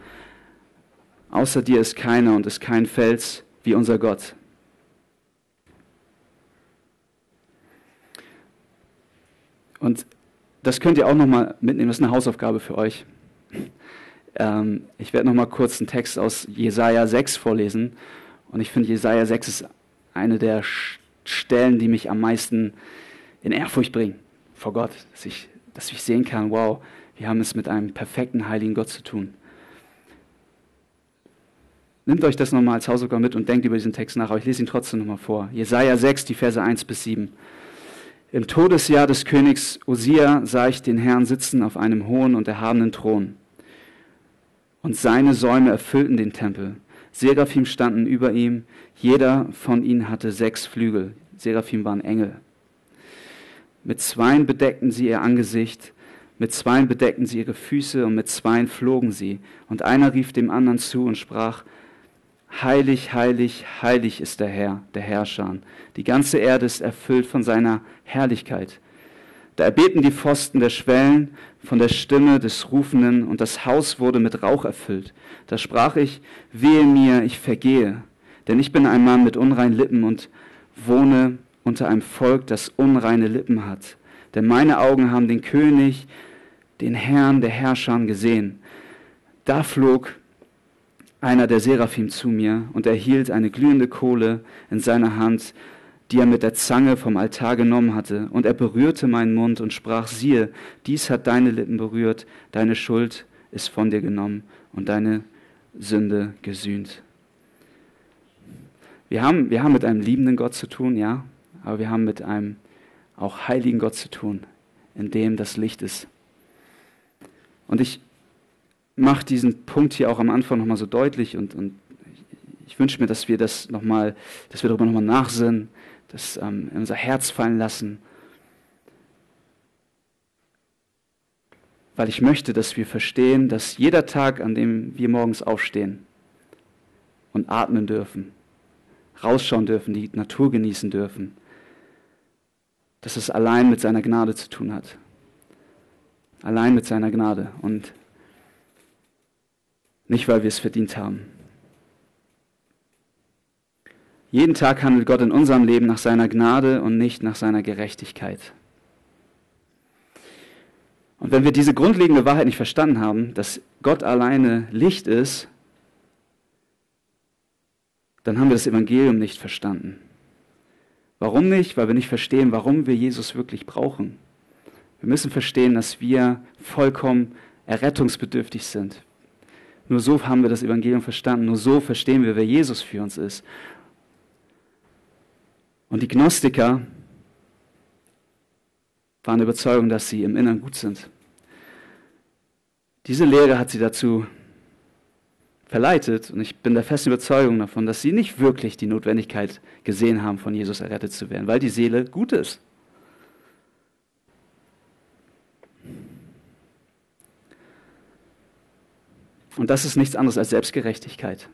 Außer 1.30 1.62
dir 1.62 1.80
ist 1.80 1.96
keiner 1.96 2.36
und 2.36 2.46
ist 2.46 2.60
kein 2.60 2.84
Fels 2.84 3.42
wie 3.64 3.74
unser 3.74 3.98
Gott. 3.98 4.34
Und 9.80 10.06
das 10.62 10.80
könnt 10.80 10.98
ihr 10.98 11.06
auch 11.06 11.14
nochmal 11.14 11.54
mitnehmen, 11.60 11.88
das 11.88 11.98
ist 11.98 12.02
eine 12.02 12.12
Hausaufgabe 12.12 12.60
für 12.60 12.76
euch. 12.76 13.06
Ähm, 14.34 14.84
ich 14.98 15.14
werde 15.14 15.26
nochmal 15.26 15.46
kurz 15.46 15.80
einen 15.80 15.86
Text 15.86 16.18
aus 16.18 16.46
Jesaja 16.50 17.06
6 17.06 17.36
vorlesen. 17.38 17.96
Und 18.50 18.60
ich 18.60 18.70
finde, 18.70 18.88
Jesaja 18.88 19.24
6 19.24 19.48
ist 19.48 19.64
eine 20.12 20.38
der 20.38 20.62
Stellen, 21.24 21.78
die 21.78 21.88
mich 21.88 22.10
am 22.10 22.20
meisten 22.20 22.74
in 23.46 23.52
Ehrfurcht 23.52 23.92
bringen 23.92 24.16
vor 24.54 24.72
Gott. 24.72 24.90
Dass 25.12 25.24
ich, 25.24 25.48
dass 25.72 25.92
ich 25.92 26.02
sehen 26.02 26.24
kann, 26.24 26.50
wow, 26.50 26.82
wir 27.16 27.28
haben 27.28 27.40
es 27.40 27.54
mit 27.54 27.68
einem 27.68 27.94
perfekten, 27.94 28.48
heiligen 28.48 28.74
Gott 28.74 28.88
zu 28.88 29.04
tun. 29.04 29.34
Nehmt 32.06 32.24
euch 32.24 32.34
das 32.34 32.50
nochmal 32.50 32.74
als 32.74 32.88
Hausaufgabe 32.88 33.22
mit 33.22 33.36
und 33.36 33.48
denkt 33.48 33.64
über 33.64 33.76
diesen 33.76 33.92
Text 33.92 34.16
nach, 34.16 34.30
aber 34.30 34.38
ich 34.38 34.44
lese 34.44 34.62
ihn 34.62 34.66
trotzdem 34.66 34.98
nochmal 34.98 35.16
vor. 35.16 35.48
Jesaja 35.52 35.96
6, 35.96 36.24
die 36.24 36.34
Verse 36.34 36.60
1 36.60 36.84
bis 36.84 37.04
7. 37.04 37.28
Im 38.32 38.48
Todesjahr 38.48 39.06
des 39.06 39.24
Königs 39.24 39.78
Osia 39.86 40.44
sah 40.44 40.66
ich 40.66 40.82
den 40.82 40.98
Herrn 40.98 41.24
sitzen 41.24 41.62
auf 41.62 41.76
einem 41.76 42.08
hohen 42.08 42.34
und 42.34 42.48
erhabenen 42.48 42.90
Thron. 42.90 43.36
Und 44.82 44.96
seine 44.96 45.34
Säume 45.34 45.70
erfüllten 45.70 46.16
den 46.16 46.32
Tempel. 46.32 46.76
Seraphim 47.12 47.64
standen 47.64 48.06
über 48.06 48.32
ihm, 48.32 48.64
jeder 48.96 49.46
von 49.52 49.84
ihnen 49.84 50.08
hatte 50.08 50.32
sechs 50.32 50.66
Flügel. 50.66 51.14
Seraphim 51.38 51.84
waren 51.84 52.00
Engel. 52.02 52.40
Mit 53.86 54.00
zweien 54.00 54.46
bedeckten 54.46 54.90
sie 54.90 55.06
ihr 55.06 55.22
Angesicht, 55.22 55.92
mit 56.38 56.52
zweien 56.52 56.88
bedeckten 56.88 57.24
sie 57.24 57.38
ihre 57.38 57.54
Füße 57.54 58.04
und 58.04 58.16
mit 58.16 58.26
zweien 58.28 58.66
flogen 58.66 59.12
sie. 59.12 59.38
Und 59.68 59.82
einer 59.82 60.12
rief 60.12 60.32
dem 60.32 60.50
anderen 60.50 60.78
zu 60.78 61.04
und 61.04 61.16
sprach, 61.16 61.62
Heilig, 62.60 63.12
heilig, 63.12 63.64
heilig 63.82 64.20
ist 64.20 64.40
der 64.40 64.48
Herr, 64.48 64.82
der 64.94 65.02
Herrscher. 65.02 65.58
Die 65.94 66.02
ganze 66.02 66.38
Erde 66.38 66.66
ist 66.66 66.80
erfüllt 66.80 67.26
von 67.26 67.44
seiner 67.44 67.80
Herrlichkeit. 68.02 68.80
Da 69.54 69.62
erbebten 69.62 70.02
die 70.02 70.10
Pfosten 70.10 70.58
der 70.58 70.70
Schwellen 70.70 71.36
von 71.62 71.78
der 71.78 71.88
Stimme 71.88 72.40
des 72.40 72.72
Rufenden 72.72 73.22
und 73.22 73.40
das 73.40 73.66
Haus 73.66 74.00
wurde 74.00 74.18
mit 74.18 74.42
Rauch 74.42 74.64
erfüllt. 74.64 75.14
Da 75.46 75.58
sprach 75.58 75.94
ich, 75.94 76.20
wehe 76.52 76.82
mir, 76.82 77.22
ich 77.22 77.38
vergehe, 77.38 78.02
denn 78.48 78.58
ich 78.58 78.72
bin 78.72 78.84
ein 78.84 79.04
Mann 79.04 79.22
mit 79.22 79.36
unreinen 79.36 79.76
Lippen 79.76 80.02
und 80.02 80.28
wohne 80.74 81.38
unter 81.66 81.88
einem 81.88 82.00
Volk, 82.00 82.46
das 82.46 82.68
unreine 82.76 83.26
Lippen 83.26 83.66
hat. 83.66 83.96
Denn 84.36 84.46
meine 84.46 84.78
Augen 84.78 85.10
haben 85.10 85.26
den 85.26 85.40
König, 85.40 86.06
den 86.80 86.94
Herrn 86.94 87.40
der 87.40 87.50
Herrscher 87.50 87.98
gesehen. 88.06 88.60
Da 89.44 89.64
flog 89.64 90.14
einer 91.20 91.48
der 91.48 91.58
Seraphim 91.58 92.08
zu 92.08 92.28
mir 92.28 92.68
und 92.72 92.86
erhielt 92.86 93.32
eine 93.32 93.50
glühende 93.50 93.88
Kohle 93.88 94.44
in 94.70 94.78
seiner 94.78 95.16
Hand, 95.16 95.54
die 96.12 96.20
er 96.20 96.26
mit 96.26 96.44
der 96.44 96.54
Zange 96.54 96.96
vom 96.96 97.16
Altar 97.16 97.56
genommen 97.56 97.96
hatte. 97.96 98.28
Und 98.30 98.46
er 98.46 98.54
berührte 98.54 99.08
meinen 99.08 99.34
Mund 99.34 99.60
und 99.60 99.72
sprach, 99.72 100.06
siehe, 100.06 100.50
dies 100.86 101.10
hat 101.10 101.26
deine 101.26 101.50
Lippen 101.50 101.78
berührt, 101.78 102.28
deine 102.52 102.76
Schuld 102.76 103.26
ist 103.50 103.70
von 103.70 103.90
dir 103.90 104.02
genommen 104.02 104.44
und 104.72 104.88
deine 104.88 105.24
Sünde 105.76 106.34
gesühnt. 106.42 107.02
Wir 109.08 109.22
haben, 109.22 109.50
wir 109.50 109.64
haben 109.64 109.72
mit 109.72 109.84
einem 109.84 110.00
liebenden 110.00 110.36
Gott 110.36 110.54
zu 110.54 110.68
tun, 110.68 110.96
ja, 110.96 111.24
aber 111.66 111.80
wir 111.80 111.90
haben 111.90 112.04
mit 112.04 112.22
einem 112.22 112.56
auch 113.16 113.48
heiligen 113.48 113.80
Gott 113.80 113.96
zu 113.96 114.08
tun, 114.08 114.44
in 114.94 115.10
dem 115.10 115.36
das 115.36 115.56
Licht 115.56 115.82
ist. 115.82 116.06
Und 117.66 117.80
ich 117.80 118.00
macht 118.94 119.30
diesen 119.30 119.64
Punkt 119.64 119.92
hier 119.92 120.08
auch 120.08 120.20
am 120.20 120.30
Anfang 120.30 120.58
nochmal 120.58 120.76
so 120.76 120.86
deutlich 120.86 121.36
und, 121.36 121.56
und 121.56 121.76
ich 122.68 122.78
wünsche 122.78 123.00
mir, 123.00 123.08
dass 123.08 123.26
wir 123.26 123.36
das 123.36 123.68
nochmal, 123.68 124.14
dass 124.50 124.62
wir 124.62 124.68
darüber 124.68 124.86
nochmal 124.86 125.02
nachsinnen, 125.02 125.68
das 126.08 126.36
ähm, 126.36 126.68
in 126.70 126.78
unser 126.78 126.94
Herz 126.94 127.30
fallen 127.30 127.58
lassen. 127.58 127.98
Weil 131.96 132.08
ich 132.08 132.22
möchte, 132.22 132.52
dass 132.52 132.76
wir 132.76 132.86
verstehen, 132.86 133.48
dass 133.48 133.76
jeder 133.76 134.06
Tag, 134.06 134.40
an 134.40 134.54
dem 134.54 134.96
wir 134.96 135.08
morgens 135.08 135.42
aufstehen 135.42 136.06
und 137.32 137.50
atmen 137.50 137.88
dürfen, 137.88 138.30
rausschauen 139.24 139.66
dürfen, 139.66 139.94
die 139.94 140.10
Natur 140.12 140.52
genießen 140.52 140.90
dürfen, 140.90 141.34
dass 143.06 143.16
es 143.16 143.30
allein 143.30 143.70
mit 143.70 143.80
seiner 143.80 144.02
Gnade 144.02 144.34
zu 144.34 144.50
tun 144.50 144.74
hat. 144.74 144.98
Allein 146.42 146.74
mit 146.74 146.86
seiner 146.86 147.12
Gnade. 147.12 147.52
Und 147.62 147.92
nicht 150.08 150.26
weil 150.26 150.42
wir 150.42 150.48
es 150.48 150.58
verdient 150.58 150.96
haben. 150.96 151.20
Jeden 154.32 154.54
Tag 154.54 154.82
handelt 154.82 155.06
Gott 155.06 155.20
in 155.20 155.30
unserem 155.30 155.62
Leben 155.62 155.86
nach 155.86 155.98
seiner 155.98 156.28
Gnade 156.28 156.82
und 156.82 156.98
nicht 156.98 157.22
nach 157.22 157.36
seiner 157.36 157.62
Gerechtigkeit. 157.62 158.52
Und 161.20 161.30
wenn 161.30 161.44
wir 161.44 161.52
diese 161.52 161.74
grundlegende 161.74 162.24
Wahrheit 162.24 162.46
nicht 162.46 162.56
verstanden 162.56 162.98
haben, 162.98 163.34
dass 163.34 163.60
Gott 163.82 164.02
alleine 164.02 164.66
Licht 164.72 165.06
ist, 165.06 165.46
dann 168.24 168.40
haben 168.40 168.48
wir 168.48 168.56
das 168.56 168.66
Evangelium 168.66 169.20
nicht 169.20 169.38
verstanden. 169.38 170.00
Warum 171.18 171.48
nicht? 171.48 171.76
Weil 171.76 171.88
wir 171.88 171.94
nicht 171.94 172.08
verstehen, 172.08 172.52
warum 172.52 172.86
wir 172.86 172.94
Jesus 172.94 173.34
wirklich 173.34 173.66
brauchen. 173.66 174.18
Wir 175.00 175.08
müssen 175.08 175.30
verstehen, 175.30 175.74
dass 175.74 176.00
wir 176.00 176.40
vollkommen 176.60 177.32
errettungsbedürftig 177.66 178.64
sind. 178.64 179.02
Nur 179.88 180.00
so 180.00 180.22
haben 180.26 180.42
wir 180.42 180.50
das 180.50 180.62
Evangelium 180.62 181.02
verstanden. 181.02 181.46
Nur 181.46 181.56
so 181.56 181.80
verstehen 181.80 182.22
wir, 182.22 182.36
wer 182.36 182.44
Jesus 182.44 182.82
für 182.82 183.02
uns 183.02 183.18
ist. 183.18 183.44
Und 185.88 186.02
die 186.02 186.08
Gnostiker 186.08 186.82
waren 189.22 189.38
der 189.38 189.44
Überzeugung, 189.44 189.88
dass 189.88 190.08
sie 190.08 190.24
im 190.24 190.36
Innern 190.36 190.60
gut 190.60 190.74
sind. 190.74 191.08
Diese 193.06 193.24
Lehre 193.24 193.58
hat 193.58 193.70
sie 193.70 193.78
dazu 193.78 194.26
verleitet, 195.66 196.30
und 196.30 196.40
ich 196.40 196.56
bin 196.56 196.74
der 196.74 196.84
festen 196.84 197.10
Überzeugung 197.10 197.58
davon, 197.58 197.86
dass 197.86 198.00
sie 198.00 198.12
nicht 198.12 198.38
wirklich 198.38 198.76
die 198.76 198.86
Notwendigkeit 198.86 199.60
gesehen 199.84 200.22
haben, 200.22 200.38
von 200.38 200.54
Jesus 200.54 200.80
errettet 200.80 201.12
zu 201.12 201.28
werden, 201.28 201.46
weil 201.46 201.58
die 201.58 201.68
Seele 201.68 202.04
gut 202.04 202.32
ist. 202.32 202.60
Und 209.56 209.70
das 209.70 209.84
ist 209.84 209.96
nichts 209.96 210.14
anderes 210.14 210.38
als 210.38 210.50
Selbstgerechtigkeit. 210.50 211.48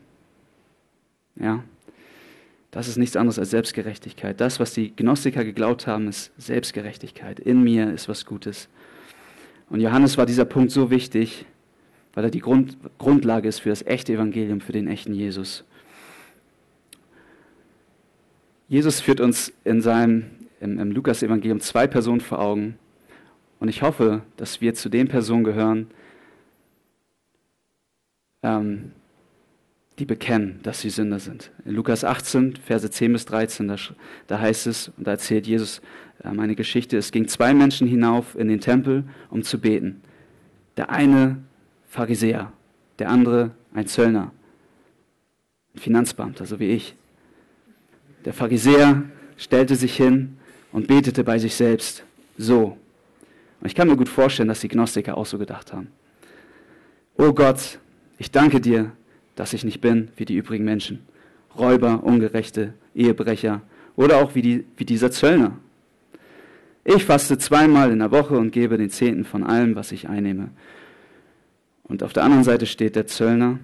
Ja, 1.37 1.63
das 2.73 2.89
ist 2.89 2.97
nichts 2.97 3.17
anderes 3.17 3.39
als 3.39 3.51
Selbstgerechtigkeit. 3.51 4.41
Das, 4.41 4.59
was 4.59 4.75
die 4.75 4.95
Gnostiker 4.95 5.45
geglaubt 5.45 5.87
haben, 5.87 6.09
ist 6.09 6.33
Selbstgerechtigkeit. 6.37 7.39
In 7.39 7.63
mir 7.63 7.93
ist 7.93 8.09
was 8.09 8.27
Gutes. 8.27 8.69
Und 9.71 9.81
Johannes 9.81 10.19
war 10.19 10.27
dieser 10.27 10.45
Punkt 10.45 10.71
so 10.71 10.91
wichtig, 10.91 11.47
weil 12.15 12.25
er 12.25 12.31
die 12.31 12.41
Grund, 12.41 12.77
Grundlage 12.99 13.49
ist 13.49 13.61
für 13.61 13.71
das 13.71 13.83
echte 13.83 14.13
Evangelium, 14.13 14.61
für 14.61 14.73
den 14.73 14.89
echten 14.89 15.15
Jesus. 15.15 15.65
Jesus 18.69 19.01
führt 19.01 19.21
uns 19.21 19.53
in 19.65 19.81
seinem, 19.81 20.25
im, 20.61 20.79
im 20.79 20.93
Lukas-Evangelium 20.93 21.61
zwei 21.61 21.87
Personen 21.87 22.21
vor 22.21 22.41
Augen. 22.41 22.79
Und 23.61 23.69
ich 23.69 23.83
hoffe, 23.83 24.23
dass 24.37 24.61
wir 24.61 24.75
zu 24.75 24.89
den 24.89 25.09
Personen 25.09 25.45
gehören, 25.45 25.89
ähm, 28.43 28.93
die 29.99 30.07
bekennen, 30.07 30.61
dass 30.63 30.81
sie 30.81 30.91
Sünder 30.91 31.19
sind. 31.19 31.51
In 31.65 31.75
Lukas 31.75 32.03
18, 32.03 32.57
Verse 32.57 32.91
10 32.91 33.13
bis 33.13 33.27
13, 33.27 33.69
da, 33.69 33.77
da 34.27 34.41
heißt 34.41 34.67
es, 34.67 34.89
und 34.97 35.07
da 35.07 35.13
erzählt 35.13 35.47
Jesus 35.47 35.83
ähm, 36.25 36.41
eine 36.41 36.57
Geschichte, 36.57 36.97
es 36.97 37.13
ging 37.13 37.29
zwei 37.29 37.55
Menschen 37.55 37.87
hinauf 37.87 38.35
in 38.35 38.49
den 38.49 38.61
Tempel, 38.61 39.05
um 39.31 39.43
zu 39.43 39.61
beten. 39.61 40.03
Der 40.77 40.91
eine 40.91 41.43
Pharisäer, 41.93 42.51
der 42.99 43.11
andere 43.11 43.51
ein 43.75 43.87
Zöllner, 43.87 44.33
ein 45.75 45.79
Finanzbeamter, 45.79 46.47
so 46.47 46.59
wie 46.59 46.71
ich. 46.71 46.97
Der 48.25 48.33
Pharisäer 48.33 49.03
stellte 49.37 49.77
sich 49.77 49.95
hin 49.95 50.39
und 50.73 50.87
betete 50.87 51.23
bei 51.23 51.39
sich 51.39 51.55
selbst 51.55 52.03
so. 52.39 52.79
Und 53.61 53.67
ich 53.67 53.75
kann 53.75 53.89
mir 53.89 53.99
gut 53.99 54.09
vorstellen, 54.09 54.49
dass 54.49 54.61
die 54.61 54.69
Gnostiker 54.69 55.19
auch 55.19 55.27
so 55.27 55.37
gedacht 55.37 55.75
haben. 55.75 55.89
Oh 57.19 57.35
Gott, 57.35 57.79
ich 58.17 58.31
danke 58.31 58.63
dir, 58.63 58.93
dass 59.37 59.53
ich 59.53 59.63
nicht 59.63 59.83
bin 59.83 60.09
wie 60.17 60.25
die 60.25 60.37
übrigen 60.37 60.65
Menschen. 60.65 61.01
Räuber, 61.59 62.03
Ungerechte, 62.05 62.73
Ehebrecher 62.95 63.61
oder 63.97 64.17
auch 64.17 64.35
wie, 64.35 64.41
die, 64.41 64.65
wie 64.79 64.87
dieser 64.87 65.11
Zöllner. 65.11 65.59
Ich 66.85 67.05
faste 67.05 67.37
zweimal 67.37 67.93
in 67.93 67.99
der 67.99 68.11
Woche 68.11 68.39
und 68.39 68.51
gebe 68.51 68.79
den 68.79 68.89
Zehnten 68.89 69.27
von 69.27 69.45
allem, 69.45 69.75
was 69.75 69.93
ich 69.93 70.09
einnehme. 70.09 70.49
Und 71.93 72.03
auf 72.03 72.15
der 72.15 72.25
anderen 72.25 72.43
Seite 72.43 72.65
steht 72.65 72.97
der 72.97 73.07
Zöllner. 73.07 73.59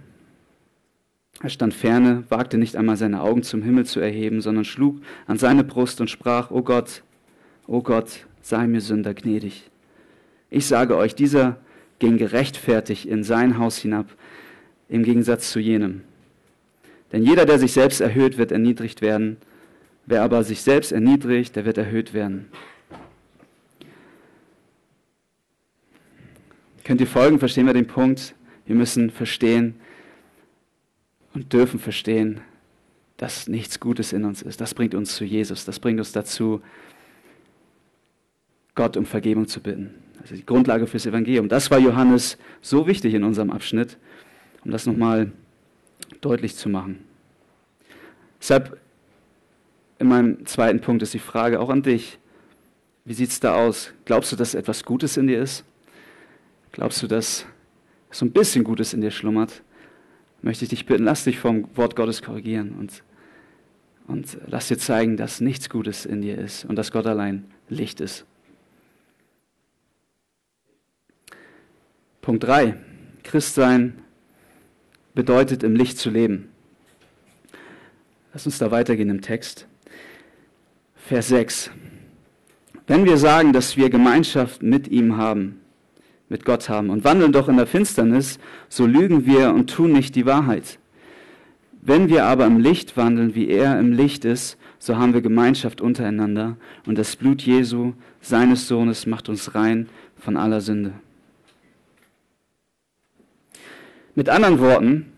Er 1.40 1.48
stand 1.48 1.72
ferne, 1.72 2.24
wagte 2.28 2.58
nicht 2.58 2.76
einmal 2.76 2.98
seine 2.98 3.22
Augen 3.22 3.42
zum 3.42 3.62
Himmel 3.62 3.86
zu 3.86 4.00
erheben, 4.00 4.42
sondern 4.42 4.66
schlug 4.66 5.00
an 5.26 5.38
seine 5.38 5.64
Brust 5.64 5.98
und 6.02 6.10
sprach, 6.10 6.50
O 6.50 6.60
Gott, 6.60 7.04
O 7.66 7.80
Gott, 7.80 8.26
sei 8.42 8.66
mir 8.66 8.82
Sünder 8.82 9.14
gnädig. 9.14 9.70
Ich 10.50 10.66
sage 10.66 10.94
euch, 10.98 11.14
dieser 11.14 11.56
ging 12.00 12.18
gerechtfertigt 12.18 13.06
in 13.06 13.24
sein 13.24 13.56
Haus 13.56 13.78
hinab, 13.78 14.14
im 14.90 15.04
Gegensatz 15.04 15.50
zu 15.50 15.58
jenem. 15.58 16.02
Denn 17.12 17.22
jeder, 17.22 17.46
der 17.46 17.58
sich 17.58 17.72
selbst 17.72 18.02
erhöht, 18.02 18.36
wird 18.36 18.52
erniedrigt 18.52 19.00
werden. 19.00 19.38
Wer 20.04 20.22
aber 20.22 20.44
sich 20.44 20.60
selbst 20.60 20.92
erniedrigt, 20.92 21.56
der 21.56 21.64
wird 21.64 21.78
erhöht 21.78 22.12
werden. 22.12 22.50
Könnt 26.88 27.02
ihr 27.02 27.06
folgen? 27.06 27.38
Verstehen 27.38 27.66
wir 27.66 27.74
den 27.74 27.86
Punkt? 27.86 28.34
Wir 28.64 28.74
müssen 28.74 29.10
verstehen 29.10 29.74
und 31.34 31.52
dürfen 31.52 31.78
verstehen, 31.78 32.40
dass 33.18 33.46
nichts 33.46 33.78
Gutes 33.78 34.14
in 34.14 34.24
uns 34.24 34.40
ist. 34.40 34.58
Das 34.58 34.72
bringt 34.72 34.94
uns 34.94 35.14
zu 35.14 35.26
Jesus. 35.26 35.66
Das 35.66 35.80
bringt 35.80 35.98
uns 35.98 36.12
dazu, 36.12 36.62
Gott 38.74 38.96
um 38.96 39.04
Vergebung 39.04 39.46
zu 39.46 39.60
bitten. 39.60 39.96
Also 40.22 40.34
die 40.34 40.46
Grundlage 40.46 40.86
fürs 40.86 41.04
Evangelium. 41.04 41.50
Das 41.50 41.70
war 41.70 41.78
Johannes 41.78 42.38
so 42.62 42.86
wichtig 42.86 43.12
in 43.12 43.22
unserem 43.22 43.50
Abschnitt 43.50 43.98
um 44.64 44.70
das 44.70 44.86
nochmal 44.86 45.30
deutlich 46.22 46.56
zu 46.56 46.70
machen. 46.70 47.04
Deshalb 48.40 48.80
in 49.98 50.08
meinem 50.08 50.46
zweiten 50.46 50.80
Punkt 50.80 51.02
ist 51.02 51.12
die 51.12 51.18
Frage 51.18 51.60
auch 51.60 51.68
an 51.68 51.82
dich. 51.82 52.18
Wie 53.04 53.12
sieht 53.12 53.28
es 53.28 53.40
da 53.40 53.56
aus? 53.56 53.92
Glaubst 54.06 54.32
du, 54.32 54.36
dass 54.36 54.54
etwas 54.54 54.86
Gutes 54.86 55.18
in 55.18 55.26
dir 55.26 55.42
ist? 55.42 55.64
Glaubst 56.72 57.02
du, 57.02 57.06
dass 57.06 57.46
so 58.10 58.24
ein 58.24 58.32
bisschen 58.32 58.64
Gutes 58.64 58.94
in 58.94 59.00
dir 59.00 59.10
schlummert? 59.10 59.62
Möchte 60.42 60.64
ich 60.64 60.70
dich 60.70 60.86
bitten, 60.86 61.04
lass 61.04 61.24
dich 61.24 61.38
vom 61.38 61.68
Wort 61.76 61.96
Gottes 61.96 62.22
korrigieren 62.22 62.72
und, 62.78 63.02
und 64.06 64.38
lass 64.46 64.68
dir 64.68 64.78
zeigen, 64.78 65.16
dass 65.16 65.40
nichts 65.40 65.68
Gutes 65.68 66.06
in 66.06 66.22
dir 66.22 66.38
ist 66.38 66.64
und 66.64 66.76
dass 66.76 66.92
Gott 66.92 67.06
allein 67.06 67.44
Licht 67.68 68.00
ist. 68.00 68.24
Punkt 72.20 72.44
3. 72.44 72.76
Christsein 73.22 74.02
bedeutet, 75.14 75.62
im 75.62 75.74
Licht 75.74 75.98
zu 75.98 76.10
leben. 76.10 76.48
Lass 78.32 78.46
uns 78.46 78.58
da 78.58 78.70
weitergehen 78.70 79.10
im 79.10 79.20
Text. 79.20 79.66
Vers 80.94 81.28
6. 81.28 81.70
Wenn 82.86 83.04
wir 83.04 83.16
sagen, 83.16 83.52
dass 83.52 83.76
wir 83.76 83.90
Gemeinschaft 83.90 84.62
mit 84.62 84.88
ihm 84.88 85.16
haben, 85.16 85.60
mit 86.28 86.44
Gott 86.44 86.68
haben 86.68 86.90
und 86.90 87.04
wandeln 87.04 87.32
doch 87.32 87.48
in 87.48 87.56
der 87.56 87.66
Finsternis, 87.66 88.38
so 88.68 88.86
lügen 88.86 89.26
wir 89.26 89.50
und 89.50 89.70
tun 89.70 89.92
nicht 89.92 90.14
die 90.14 90.26
Wahrheit. 90.26 90.78
Wenn 91.80 92.08
wir 92.08 92.24
aber 92.24 92.46
im 92.46 92.58
Licht 92.58 92.96
wandeln, 92.96 93.34
wie 93.34 93.48
er 93.48 93.78
im 93.78 93.92
Licht 93.92 94.24
ist, 94.24 94.58
so 94.78 94.96
haben 94.96 95.14
wir 95.14 95.22
Gemeinschaft 95.22 95.80
untereinander 95.80 96.56
und 96.86 96.98
das 96.98 97.16
Blut 97.16 97.42
Jesu, 97.42 97.94
seines 98.20 98.68
Sohnes, 98.68 99.06
macht 99.06 99.28
uns 99.28 99.54
rein 99.54 99.88
von 100.16 100.36
aller 100.36 100.60
Sünde. 100.60 100.92
Mit 104.14 104.28
anderen 104.28 104.58
Worten, 104.58 105.12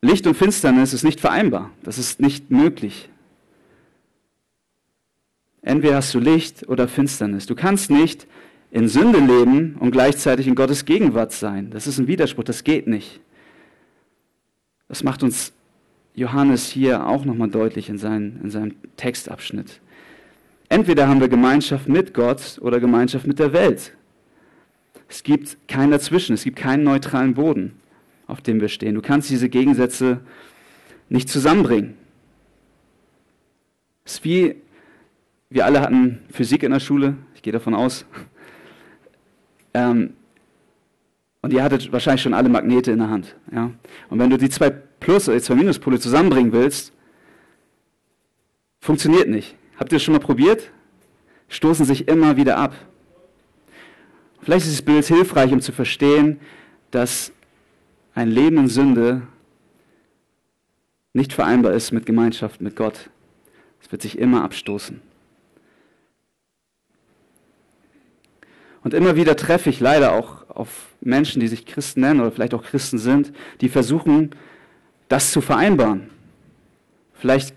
Licht 0.00 0.26
und 0.26 0.36
Finsternis 0.36 0.92
ist 0.92 1.02
nicht 1.02 1.20
vereinbar. 1.20 1.70
Das 1.82 1.98
ist 1.98 2.20
nicht 2.20 2.50
möglich. 2.50 3.10
Entweder 5.60 5.96
hast 5.96 6.14
du 6.14 6.18
Licht 6.20 6.68
oder 6.68 6.88
Finsternis. 6.88 7.46
Du 7.46 7.54
kannst 7.54 7.90
nicht 7.90 8.26
in 8.70 8.88
Sünde 8.88 9.18
leben 9.18 9.76
und 9.80 9.90
gleichzeitig 9.90 10.46
in 10.46 10.54
Gottes 10.54 10.84
Gegenwart 10.84 11.32
sein. 11.32 11.70
Das 11.70 11.86
ist 11.86 11.98
ein 11.98 12.06
Widerspruch, 12.06 12.44
das 12.44 12.64
geht 12.64 12.86
nicht. 12.86 13.20
Das 14.88 15.02
macht 15.02 15.22
uns 15.22 15.52
Johannes 16.14 16.68
hier 16.68 17.06
auch 17.06 17.24
nochmal 17.24 17.48
deutlich 17.48 17.88
in, 17.88 17.98
seinen, 17.98 18.40
in 18.42 18.50
seinem 18.50 18.74
Textabschnitt. 18.96 19.80
Entweder 20.68 21.08
haben 21.08 21.20
wir 21.20 21.28
Gemeinschaft 21.28 21.88
mit 21.88 22.12
Gott 22.12 22.58
oder 22.60 22.80
Gemeinschaft 22.80 23.26
mit 23.26 23.38
der 23.38 23.52
Welt. 23.52 23.94
Es 25.08 25.22
gibt 25.22 25.56
keinen 25.68 25.90
dazwischen, 25.90 26.34
es 26.34 26.44
gibt 26.44 26.58
keinen 26.58 26.82
neutralen 26.82 27.34
Boden, 27.34 27.72
auf 28.26 28.42
dem 28.42 28.60
wir 28.60 28.68
stehen. 28.68 28.94
Du 28.94 29.00
kannst 29.00 29.30
diese 29.30 29.48
Gegensätze 29.48 30.20
nicht 31.08 31.30
zusammenbringen. 31.30 31.94
Es 34.04 34.14
ist 34.14 34.24
wie, 34.24 34.56
wir 35.48 35.64
alle 35.64 35.80
hatten 35.80 36.20
Physik 36.30 36.62
in 36.62 36.72
der 36.72 36.80
Schule, 36.80 37.16
ich 37.34 37.42
gehe 37.42 37.52
davon 37.52 37.74
aus. 37.74 38.04
Ähm, 39.74 40.14
und 41.42 41.52
ihr 41.52 41.62
hattet 41.62 41.92
wahrscheinlich 41.92 42.22
schon 42.22 42.34
alle 42.34 42.48
Magnete 42.48 42.90
in 42.90 42.98
der 42.98 43.10
Hand. 43.10 43.36
Ja? 43.52 43.70
Und 44.10 44.18
wenn 44.18 44.30
du 44.30 44.36
die 44.36 44.48
zwei 44.48 44.70
Plus- 44.70 45.28
oder 45.28 45.40
zwei 45.40 45.54
Minuspole 45.54 45.98
zusammenbringen 46.00 46.52
willst, 46.52 46.92
funktioniert 48.80 49.28
nicht. 49.28 49.56
Habt 49.78 49.92
ihr 49.92 49.96
das 49.96 50.02
schon 50.02 50.14
mal 50.14 50.20
probiert? 50.20 50.70
Stoßen 51.48 51.86
sich 51.86 52.08
immer 52.08 52.36
wieder 52.36 52.58
ab. 52.58 52.74
Vielleicht 54.42 54.66
ist 54.66 54.74
das 54.74 54.82
Bild 54.82 55.04
hilfreich, 55.04 55.52
um 55.52 55.60
zu 55.60 55.72
verstehen, 55.72 56.40
dass 56.90 57.32
ein 58.14 58.30
Leben 58.30 58.58
in 58.58 58.68
Sünde 58.68 59.22
nicht 61.12 61.32
vereinbar 61.32 61.72
ist 61.72 61.92
mit 61.92 62.06
Gemeinschaft 62.06 62.60
mit 62.60 62.76
Gott. 62.76 63.10
Es 63.80 63.90
wird 63.92 64.02
sich 64.02 64.18
immer 64.18 64.42
abstoßen. 64.42 65.00
Und 68.88 68.94
immer 68.94 69.16
wieder 69.16 69.36
treffe 69.36 69.68
ich 69.68 69.80
leider 69.80 70.12
auch 70.12 70.48
auf 70.48 70.86
Menschen, 71.02 71.40
die 71.40 71.48
sich 71.48 71.66
Christen 71.66 72.00
nennen 72.00 72.20
oder 72.20 72.32
vielleicht 72.32 72.54
auch 72.54 72.62
Christen 72.62 72.96
sind, 72.96 73.34
die 73.60 73.68
versuchen, 73.68 74.30
das 75.08 75.30
zu 75.30 75.42
vereinbaren. 75.42 76.08
Vielleicht 77.12 77.54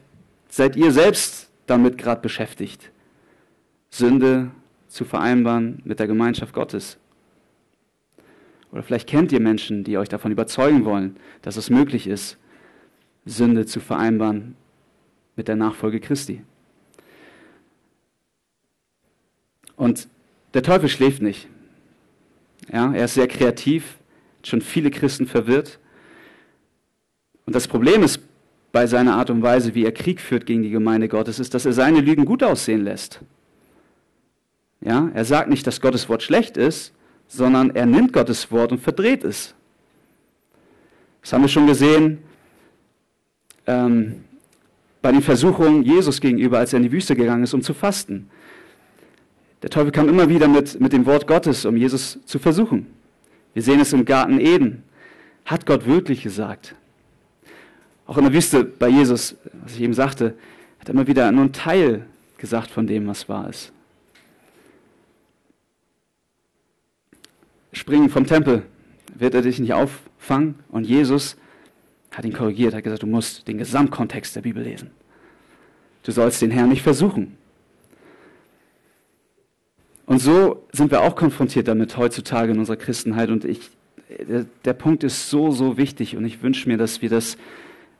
seid 0.50 0.76
ihr 0.76 0.92
selbst 0.92 1.50
damit 1.68 1.98
gerade 1.98 2.20
beschäftigt, 2.20 2.92
Sünde 3.90 4.52
zu 4.90 5.06
vereinbaren 5.06 5.82
mit 5.86 6.00
der 6.00 6.08
Gemeinschaft 6.08 6.54
Gottes. 6.54 6.98
Oder 8.74 8.84
vielleicht 8.84 9.08
kennt 9.08 9.32
ihr 9.32 9.40
Menschen, 9.40 9.86
die 9.86 9.98
euch 9.98 10.10
davon 10.10 10.34
überzeugen 10.34 10.84
wollen, 10.84 11.16
dass 11.44 11.56
es 11.56 11.70
möglich 11.70 12.08
ist, 12.08 12.38
Sünde 13.26 13.66
zu 13.66 13.80
vereinbaren 13.80 14.58
mit 15.38 15.48
der 15.48 15.56
Nachfolge 15.56 16.02
Christi. 16.02 16.44
Und 19.78 20.10
der 20.54 20.64
Teufel 20.64 20.90
schläft 20.90 21.22
nicht. 21.22 21.48
Ja, 22.72 22.94
er 22.94 23.06
ist 23.06 23.16
sehr 23.16 23.28
kreativ, 23.28 23.98
schon 24.44 24.62
viele 24.62 24.92
Christen 24.92 25.28
verwirrt. 25.28 25.80
Und 27.46 27.56
das 27.56 27.68
Problem 27.68 28.04
ist 28.04 28.22
bei 28.72 28.88
seiner 28.88 29.16
Art 29.16 29.30
und 29.30 29.42
Weise, 29.42 29.76
wie 29.76 29.84
er 29.84 29.92
Krieg 29.92 30.22
führt 30.22 30.46
gegen 30.46 30.64
die 30.64 30.70
Gemeinde 30.70 31.08
Gottes, 31.08 31.40
ist, 31.40 31.54
dass 31.54 31.66
er 31.66 31.74
seine 31.74 32.02
Lügen 32.02 32.26
gut 32.26 32.44
aussehen 32.44 32.84
lässt. 32.84 33.20
Ja, 34.80 35.12
er 35.14 35.26
sagt 35.26 35.50
nicht, 35.50 35.68
dass 35.68 35.82
Gottes 35.82 36.10
Wort 36.10 36.24
schlecht 36.24 36.58
ist, 36.58 36.94
sondern 37.28 37.76
er 37.76 37.86
nimmt 37.86 38.14
Gottes 38.14 38.52
Wort 38.52 38.72
und 38.72 38.80
verdreht 38.80 39.24
es. 39.24 39.54
Das 41.22 41.34
haben 41.34 41.44
wir 41.44 41.50
schon 41.50 41.68
gesehen 41.68 42.20
ähm, 43.68 44.24
bei 45.02 45.12
den 45.12 45.22
Versuchungen 45.22 45.84
Jesus 45.84 46.20
gegenüber, 46.20 46.60
als 46.60 46.74
er 46.74 46.78
in 46.78 46.84
die 46.84 46.92
Wüste 46.92 47.16
gegangen 47.16 47.44
ist, 47.44 47.54
um 47.54 47.62
zu 47.62 47.74
fasten. 47.74 48.30
Der 49.62 49.70
Teufel 49.70 49.92
kam 49.92 50.10
immer 50.10 50.28
wieder 50.30 50.48
mit, 50.48 50.80
mit 50.80 50.94
dem 50.94 51.06
Wort 51.06 51.28
Gottes, 51.28 51.66
um 51.66 51.78
Jesus 51.78 52.20
zu 52.26 52.40
versuchen. 52.40 52.88
Wir 53.54 53.62
sehen 53.62 53.80
es 53.80 53.94
im 53.94 54.06
Garten 54.06 54.40
Eden. 54.40 54.84
Hat 55.46 55.66
Gott 55.66 55.86
wirklich 55.86 56.24
gesagt? 56.24 56.76
Auch 58.08 58.18
in 58.18 58.24
der 58.24 58.34
Wüste 58.34 58.64
bei 58.64 58.90
Jesus, 58.90 59.36
was 59.64 59.76
ich 59.76 59.82
eben 59.82 59.94
sagte, 59.94 60.36
hat 60.80 60.90
er 60.90 60.96
immer 60.96 61.08
wieder 61.08 61.32
nur 61.32 61.44
einen 61.44 61.54
Teil 61.54 62.06
gesagt 62.38 62.72
von 62.72 62.88
dem, 62.88 63.08
was 63.08 63.30
wahr 63.30 63.50
ist. 63.50 63.72
Springen 67.74 68.10
vom 68.10 68.26
Tempel, 68.26 68.64
wird 69.16 69.34
er 69.34 69.44
dich 69.44 69.60
nicht 69.60 69.74
auffangen? 69.74 70.56
Und 70.70 70.86
Jesus 70.86 71.38
hat 72.12 72.26
ihn 72.26 72.34
korrigiert, 72.34 72.74
hat 72.74 72.84
gesagt, 72.84 73.04
du 73.04 73.08
musst 73.08 73.48
den 73.48 73.60
Gesamtkontext 73.60 74.36
der 74.36 74.42
Bibel 74.42 74.64
lesen. 74.64 74.92
Du 76.04 76.12
sollst 76.12 76.42
den 76.42 76.52
Herrn 76.52 76.70
nicht 76.70 76.82
versuchen. 76.82 77.38
Und 80.12 80.20
so 80.20 80.68
sind 80.74 80.92
wir 80.92 81.04
auch 81.04 81.16
konfrontiert 81.16 81.70
damit 81.70 81.96
heutzutage 81.96 82.52
in 82.52 82.60
unserer 82.60 82.76
Christenheit. 82.76 83.30
Und 83.30 83.46
ich, 83.46 83.70
der, 84.28 84.46
der 84.66 84.74
Punkt 84.74 85.06
ist 85.06 85.30
so, 85.30 85.52
so 85.52 85.78
wichtig. 85.78 86.18
Und 86.18 86.26
ich 86.26 86.44
wünsche 86.44 86.68
mir, 86.68 86.78
dass 86.78 87.02
wir 87.02 87.08
das, 87.08 87.38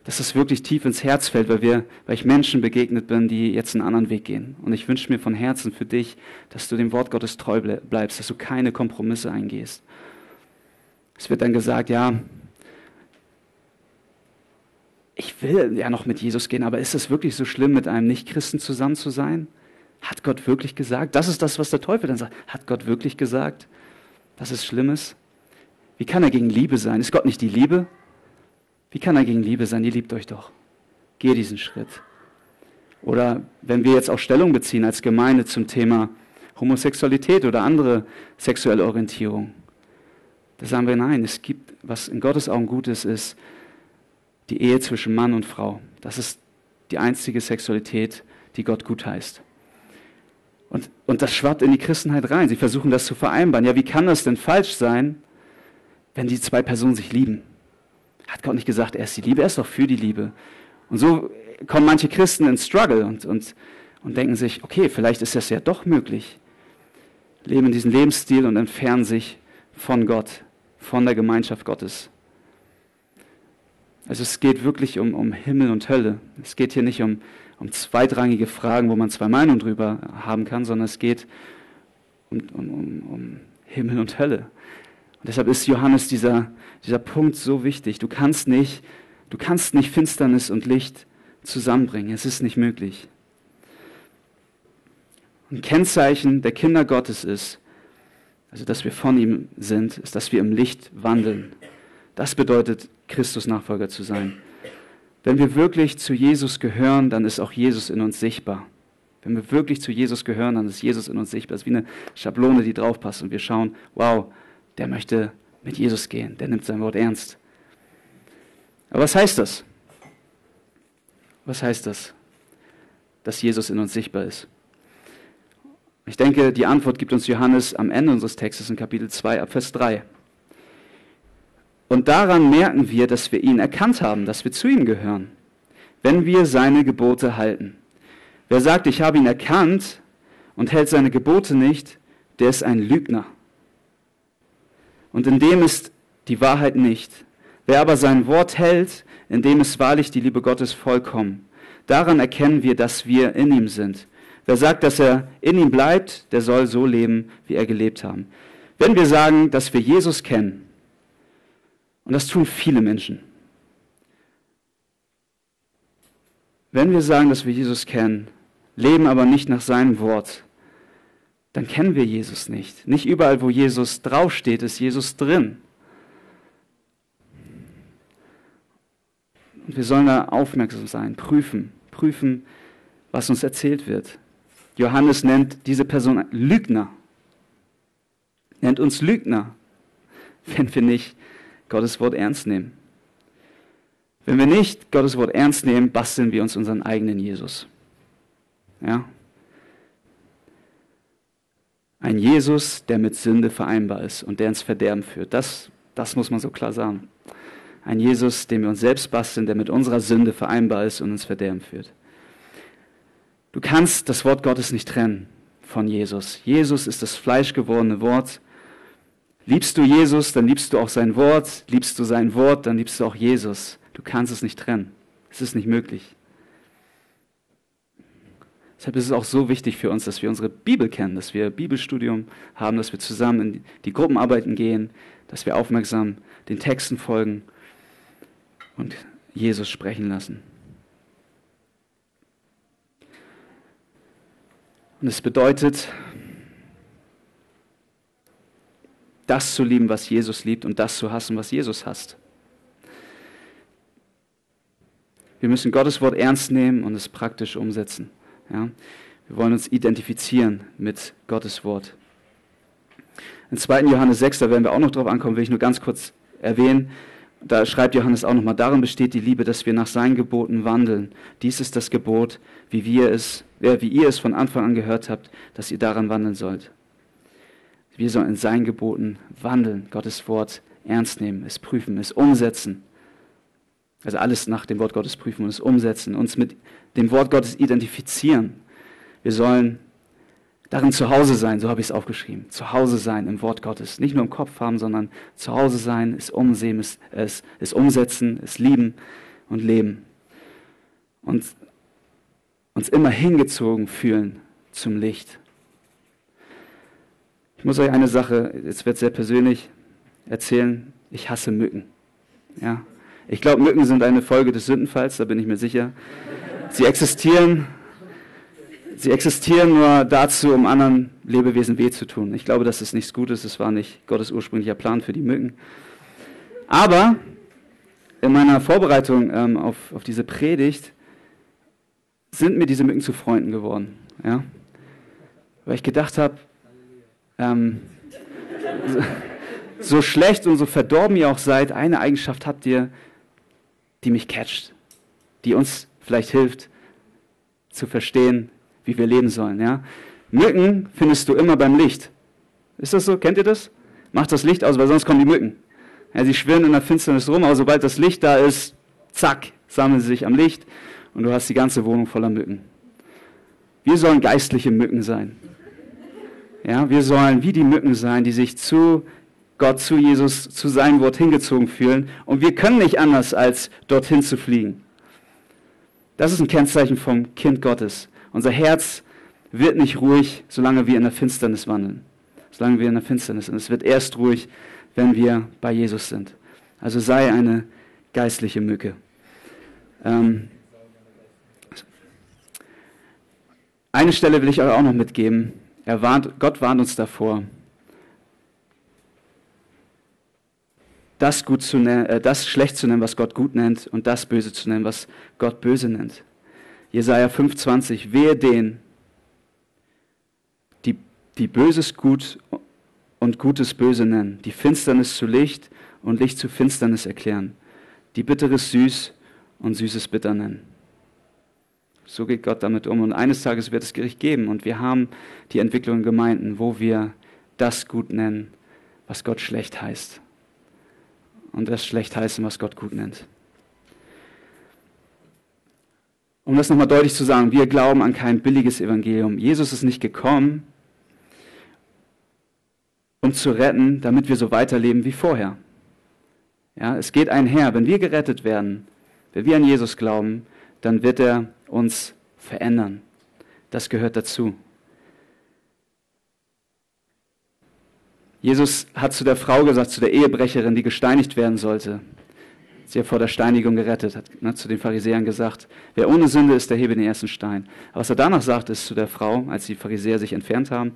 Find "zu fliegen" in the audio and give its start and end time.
374.24-374.84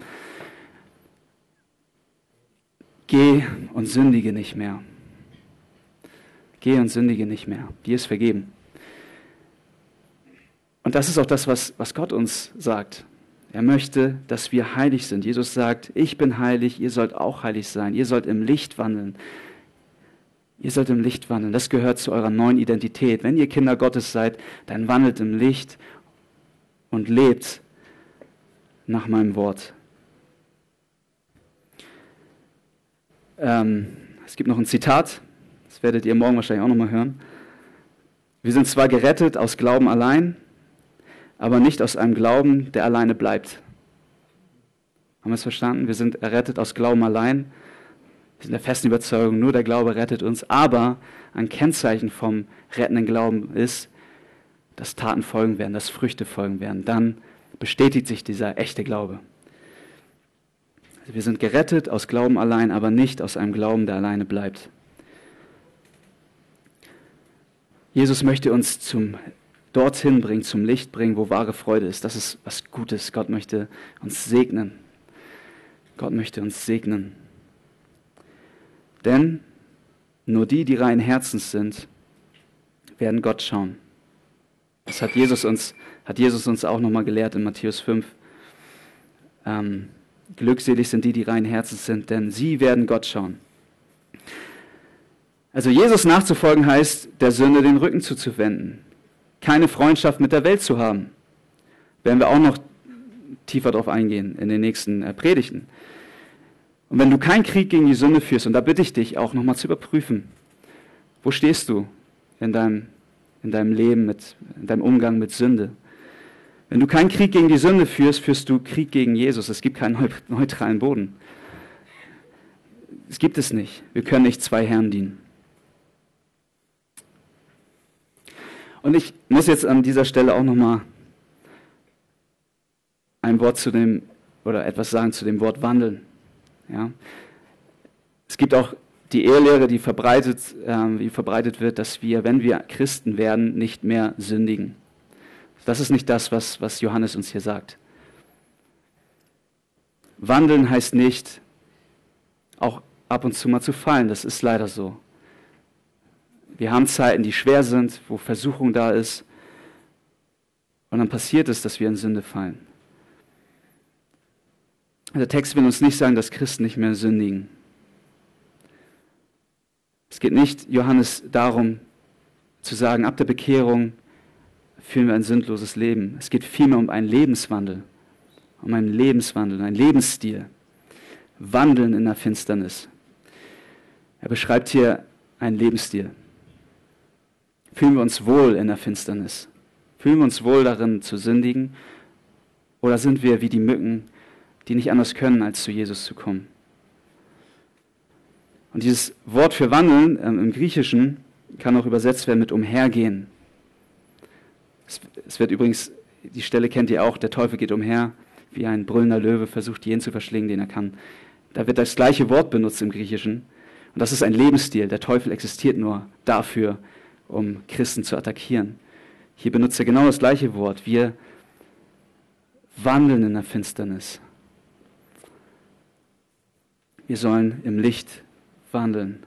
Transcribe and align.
geh 3.07 3.43
und 3.73 3.85
sündige 3.85 4.33
nicht 4.33 4.55
mehr. 4.55 4.81
Geh 6.59 6.79
und 6.79 6.89
sündige 6.89 7.27
nicht 7.27 7.47
mehr. 7.47 7.69
Dir 7.85 7.95
ist 7.95 8.07
vergeben. 8.07 8.54
Und 10.85 10.93
das 10.93 11.09
ist 11.09 11.17
auch 11.17 11.25
das, 11.25 11.47
was, 11.47 11.73
was 11.77 11.95
Gott 11.95 12.13
uns 12.13 12.51
sagt. 12.59 13.05
Er 13.51 13.63
möchte, 13.63 14.19
dass 14.27 14.51
wir 14.51 14.75
heilig 14.75 15.07
sind. 15.07 15.25
Jesus 15.25 15.53
sagt, 15.53 15.91
ich 15.95 16.19
bin 16.19 16.37
heilig, 16.37 16.79
ihr 16.79 16.91
sollt 16.91 17.15
auch 17.15 17.41
heilig 17.41 17.67
sein. 17.67 17.95
Ihr 17.95 18.05
sollt 18.05 18.27
im 18.27 18.43
Licht 18.43 18.77
wandeln. 18.77 19.15
Ihr 20.59 20.69
sollt 20.69 20.91
im 20.91 21.01
Licht 21.01 21.27
wandeln. 21.29 21.51
Das 21.51 21.71
gehört 21.71 21.97
zu 21.97 22.11
eurer 22.11 22.29
neuen 22.29 22.59
Identität. 22.59 23.23
Wenn 23.23 23.35
ihr 23.35 23.49
Kinder 23.49 23.75
Gottes 23.75 24.11
seid, 24.11 24.37
dann 24.67 24.87
wandelt 24.87 25.19
im 25.19 25.35
Licht 25.35 25.79
und 26.91 27.09
lebt 27.09 27.61
nach 28.85 29.07
meinem 29.07 29.35
Wort. 29.35 29.73
Ähm, 33.39 33.87
es 34.27 34.35
gibt 34.35 34.47
noch 34.47 34.59
ein 34.59 34.65
Zitat, 34.65 35.19
das 35.67 35.81
werdet 35.81 36.05
ihr 36.05 36.13
morgen 36.13 36.35
wahrscheinlich 36.35 36.63
auch 36.63 36.69
nochmal 36.69 36.91
hören. 36.91 37.19
Wir 38.43 38.53
sind 38.53 38.67
zwar 38.67 38.87
gerettet 38.87 39.35
aus 39.35 39.57
Glauben 39.57 39.87
allein, 39.87 40.35
aber 41.37 41.59
nicht 41.59 41.81
aus 41.81 41.97
einem 41.97 42.13
Glauben, 42.13 42.71
der 42.71 42.85
alleine 42.85 43.15
bleibt. 43.15 43.59
Haben 45.21 45.31
wir 45.31 45.35
es 45.35 45.43
verstanden? 45.43 45.87
Wir 45.87 45.93
sind 45.93 46.21
errettet 46.21 46.59
aus 46.59 46.75
Glauben 46.75 47.03
allein. 47.03 47.51
sind 48.39 48.51
der 48.51 48.59
festen 48.59 48.87
Überzeugung, 48.87 49.39
nur 49.39 49.51
der 49.51 49.63
Glaube 49.63 49.95
rettet 49.95 50.21
uns, 50.23 50.49
aber 50.49 50.97
ein 51.33 51.49
Kennzeichen 51.49 52.09
vom 52.09 52.45
rettenden 52.75 53.05
Glauben 53.05 53.53
ist, 53.55 53.89
dass 54.75 54.95
Taten 54.95 55.23
folgen 55.23 55.57
werden, 55.57 55.73
dass 55.73 55.89
Früchte 55.89 56.25
folgen 56.25 56.59
werden. 56.59 56.85
Dann 56.85 57.17
bestätigt 57.59 58.07
sich 58.07 58.23
dieser 58.23 58.57
echte 58.57 58.83
Glaube. 58.83 59.19
Also 61.01 61.15
wir 61.15 61.21
sind 61.21 61.39
gerettet 61.39 61.89
aus 61.89 62.07
Glauben 62.07 62.37
allein, 62.37 62.71
aber 62.71 62.91
nicht 62.91 63.21
aus 63.21 63.37
einem 63.37 63.53
Glauben, 63.53 63.85
der 63.85 63.95
alleine 63.95 64.25
bleibt. 64.25 64.69
Jesus 67.93 68.23
möchte 68.23 68.51
uns 68.51 68.79
zum 68.79 69.15
dorthin 69.75 70.21
bringen, 70.21 70.43
zum 70.43 70.63
Licht 70.63 70.91
bringen, 70.91 71.17
wo 71.17 71.29
wahre 71.29 71.53
Freude 71.53 71.87
ist. 71.87 72.03
Das 72.03 72.15
ist 72.15 72.39
was 72.43 72.63
Gutes. 72.71 73.11
Gott 73.11 73.29
möchte 73.29 73.67
uns 74.01 74.25
segnen. 74.25 74.79
Gott 75.97 76.13
möchte 76.13 76.41
uns 76.41 76.65
segnen. 76.65 77.13
Denn 79.03 79.41
nur 80.25 80.45
die, 80.45 80.65
die 80.65 80.75
rein 80.75 80.99
Herzens 80.99 81.51
sind, 81.51 81.87
werden 82.97 83.21
Gott 83.21 83.41
schauen. 83.41 83.77
Das 84.85 85.01
hat 85.01 85.15
Jesus 85.15 85.45
uns, 85.45 85.75
hat 86.05 86.19
Jesus 86.19 86.47
uns 86.47 86.63
auch 86.63 86.79
nochmal 86.79 87.03
gelehrt 87.03 87.35
in 87.35 87.43
Matthäus 87.43 87.79
5. 87.79 88.05
Ähm, 89.45 89.89
glückselig 90.35 90.89
sind 90.89 91.05
die, 91.05 91.13
die 91.13 91.23
rein 91.23 91.45
Herzens 91.45 91.85
sind, 91.85 92.09
denn 92.09 92.31
sie 92.31 92.59
werden 92.59 92.87
Gott 92.87 93.05
schauen. 93.05 93.39
Also 95.53 95.69
Jesus 95.69 96.03
nachzufolgen 96.03 96.65
heißt, 96.65 97.09
der 97.21 97.31
Sünde 97.31 97.61
den 97.61 97.77
Rücken 97.77 98.01
zuzuwenden, 98.01 98.79
keine 99.45 99.67
Freundschaft 99.67 100.19
mit 100.19 100.31
der 100.31 100.43
Welt 100.43 100.63
zu 100.63 100.79
haben. 100.79 101.11
Werden 102.03 102.19
wir 102.19 102.29
auch 102.29 102.39
noch 102.39 102.57
tiefer 103.45 103.71
darauf 103.71 103.87
eingehen 103.87 104.35
in 104.39 104.49
den 104.49 104.59
nächsten 104.59 105.03
äh, 105.03 105.13
Predigten. 105.13 105.67
Und 106.89 106.97
wenn 106.97 107.11
du 107.11 107.19
keinen 107.19 107.43
Krieg 107.43 107.69
gegen 107.69 107.85
die 107.85 107.93
Sünde 107.93 108.21
führst, 108.21 108.47
und 108.47 108.53
da 108.53 108.61
bitte 108.61 108.81
ich 108.81 108.91
dich 108.91 109.19
auch 109.19 109.35
nochmal 109.35 109.55
zu 109.55 109.67
überprüfen, 109.67 110.23
wo 111.21 111.29
stehst 111.29 111.69
du 111.69 111.87
in 112.39 112.53
deinem, 112.53 112.87
in 113.43 113.51
deinem 113.51 113.71
Leben, 113.71 114.07
mit, 114.07 114.35
in 114.59 114.65
deinem 114.65 114.81
Umgang 114.81 115.19
mit 115.19 115.31
Sünde? 115.31 115.69
Wenn 116.69 116.79
du 116.79 116.87
keinen 116.87 117.09
Krieg 117.09 117.31
gegen 117.31 117.47
die 117.47 117.59
Sünde 117.59 117.85
führst, 117.85 118.21
führst 118.21 118.49
du 118.49 118.57
Krieg 118.57 118.89
gegen 118.89 119.15
Jesus. 119.15 119.49
Es 119.49 119.61
gibt 119.61 119.77
keinen 119.77 120.09
neutralen 120.27 120.79
Boden. 120.79 121.17
Es 123.09 123.19
gibt 123.19 123.37
es 123.37 123.53
nicht. 123.53 123.83
Wir 123.93 124.03
können 124.03 124.23
nicht 124.23 124.41
zwei 124.41 124.65
Herren 124.65 124.89
dienen. 124.89 125.19
Und 128.85 128.95
ich 128.95 129.15
muss 129.29 129.47
jetzt 129.47 129.65
an 129.65 129.81
dieser 129.81 130.05
Stelle 130.05 130.35
auch 130.35 130.43
nochmal 130.43 130.81
ein 133.23 133.39
Wort 133.39 133.57
zu 133.57 133.71
dem, 133.71 134.03
oder 134.43 134.63
etwas 134.67 134.91
sagen 134.91 135.11
zu 135.11 135.25
dem 135.25 135.39
Wort 135.39 135.63
wandeln. 135.63 136.01
Ja? 136.69 136.91
Es 138.29 138.37
gibt 138.37 138.53
auch 138.53 138.75
die 139.11 139.25
Ehelehre, 139.25 139.65
die 139.65 139.79
verbreitet, 139.79 140.37
äh, 140.67 140.97
die 140.99 141.09
verbreitet 141.09 141.61
wird, 141.61 141.79
dass 141.79 142.03
wir, 142.03 142.23
wenn 142.23 142.43
wir 142.43 142.59
Christen 142.59 143.17
werden, 143.17 143.55
nicht 143.55 143.83
mehr 143.83 144.13
sündigen. 144.19 144.75
Das 145.65 145.79
ist 145.79 145.89
nicht 145.89 146.07
das, 146.07 146.31
was, 146.31 146.61
was 146.61 146.79
Johannes 146.81 147.15
uns 147.15 147.31
hier 147.31 147.41
sagt. 147.41 147.79
Wandeln 150.19 150.69
heißt 150.69 150.93
nicht, 150.93 151.41
auch 152.59 152.83
ab 153.09 153.25
und 153.25 153.33
zu 153.33 153.49
mal 153.49 153.61
zu 153.61 153.73
fallen. 153.73 154.09
Das 154.09 154.25
ist 154.25 154.43
leider 154.43 154.67
so. 154.67 154.95
Wir 156.57 156.71
haben 156.71 156.87
Zeiten, 156.87 157.23
die 157.23 157.33
schwer 157.33 157.63
sind, 157.63 157.99
wo 158.07 158.17
Versuchung 158.17 158.71
da 158.71 158.91
ist. 158.91 159.25
Und 160.89 160.99
dann 160.99 161.09
passiert 161.09 161.49
es, 161.49 161.61
dass 161.61 161.79
wir 161.79 161.87
in 161.87 161.95
Sünde 161.95 162.21
fallen. 162.21 162.65
Der 165.13 165.27
Text 165.27 165.55
will 165.55 165.65
uns 165.65 165.81
nicht 165.81 165.97
sagen, 165.97 166.15
dass 166.15 166.31
Christen 166.31 166.63
nicht 166.63 166.77
mehr 166.77 166.95
sündigen. 166.95 167.49
Es 170.09 170.19
geht 170.19 170.33
nicht, 170.33 170.69
Johannes, 170.69 171.23
darum 171.29 171.79
zu 172.61 172.75
sagen, 172.75 173.05
ab 173.05 173.17
der 173.17 173.25
Bekehrung 173.25 173.93
führen 174.79 175.07
wir 175.07 175.13
ein 175.13 175.23
sündloses 175.23 175.75
Leben. 175.75 176.15
Es 176.19 176.29
geht 176.29 176.43
vielmehr 176.43 176.77
um 176.77 176.89
einen 176.89 177.07
Lebenswandel, 177.07 177.83
um 178.61 178.73
einen 178.73 178.93
Lebenswandel, 178.93 179.61
einen 179.61 179.75
Lebensstil. 179.75 180.45
Wandeln 181.39 181.93
in 181.93 182.05
der 182.05 182.15
Finsternis. 182.15 182.87
Er 184.21 184.29
beschreibt 184.29 184.69
hier 184.69 185.03
einen 185.39 185.57
Lebensstil. 185.57 186.11
Fühlen 187.75 187.95
wir 187.95 188.01
uns 188.01 188.25
wohl 188.25 188.55
in 188.55 188.67
der 188.67 188.77
Finsternis? 188.77 189.49
Fühlen 189.99 190.17
wir 190.17 190.23
uns 190.23 190.43
wohl 190.43 190.63
darin 190.63 191.01
zu 191.01 191.17
sündigen? 191.17 191.73
Oder 192.79 192.97
sind 192.97 193.21
wir 193.21 193.41
wie 193.41 193.49
die 193.49 193.59
Mücken, 193.59 194.05
die 194.67 194.75
nicht 194.75 194.89
anders 194.91 195.13
können, 195.13 195.41
als 195.41 195.63
zu 195.63 195.71
Jesus 195.71 196.05
zu 196.05 196.15
kommen? 196.15 196.47
Und 198.73 198.83
dieses 198.83 199.13
Wort 199.25 199.53
für 199.53 199.71
wandeln 199.71 200.17
ähm, 200.23 200.39
im 200.39 200.51
Griechischen 200.53 201.17
kann 201.59 201.75
auch 201.75 201.85
übersetzt 201.85 202.27
werden 202.27 202.39
mit 202.39 202.51
umhergehen. 202.51 203.27
Es, 204.87 205.01
es 205.27 205.39
wird 205.39 205.51
übrigens, 205.51 205.91
die 206.23 206.41
Stelle 206.41 206.69
kennt 206.69 206.89
ihr 206.89 207.03
auch, 207.03 207.17
der 207.17 207.29
Teufel 207.29 207.57
geht 207.57 207.71
umher, 207.71 208.13
wie 208.51 208.65
ein 208.65 208.85
brüllender 208.85 209.19
Löwe 209.19 209.47
versucht, 209.47 209.85
jeden 209.85 210.01
zu 210.01 210.11
verschlingen, 210.11 210.47
den 210.47 210.59
er 210.59 210.67
kann. 210.67 210.93
Da 211.53 211.67
wird 211.67 211.77
das 211.77 211.95
gleiche 211.95 212.29
Wort 212.29 212.51
benutzt 212.51 212.81
im 212.81 212.89
Griechischen. 212.89 213.43
Und 213.93 214.01
das 214.01 214.13
ist 214.13 214.23
ein 214.23 214.33
Lebensstil. 214.33 214.87
Der 214.87 214.99
Teufel 214.99 215.31
existiert 215.31 215.77
nur 215.77 216.05
dafür, 216.25 216.77
um 217.27 217.63
Christen 217.67 218.03
zu 218.03 218.17
attackieren. 218.17 218.79
Hier 219.35 219.51
benutzt 219.51 219.79
er 219.79 219.85
genau 219.85 220.05
das 220.05 220.19
gleiche 220.19 220.53
Wort. 220.53 220.85
Wir 220.85 221.13
wandeln 222.77 223.23
in 223.23 223.33
der 223.33 223.43
Finsternis. 223.43 224.19
Wir 227.07 227.17
sollen 227.17 227.61
im 227.63 227.79
Licht 227.79 228.23
wandeln. 228.71 229.23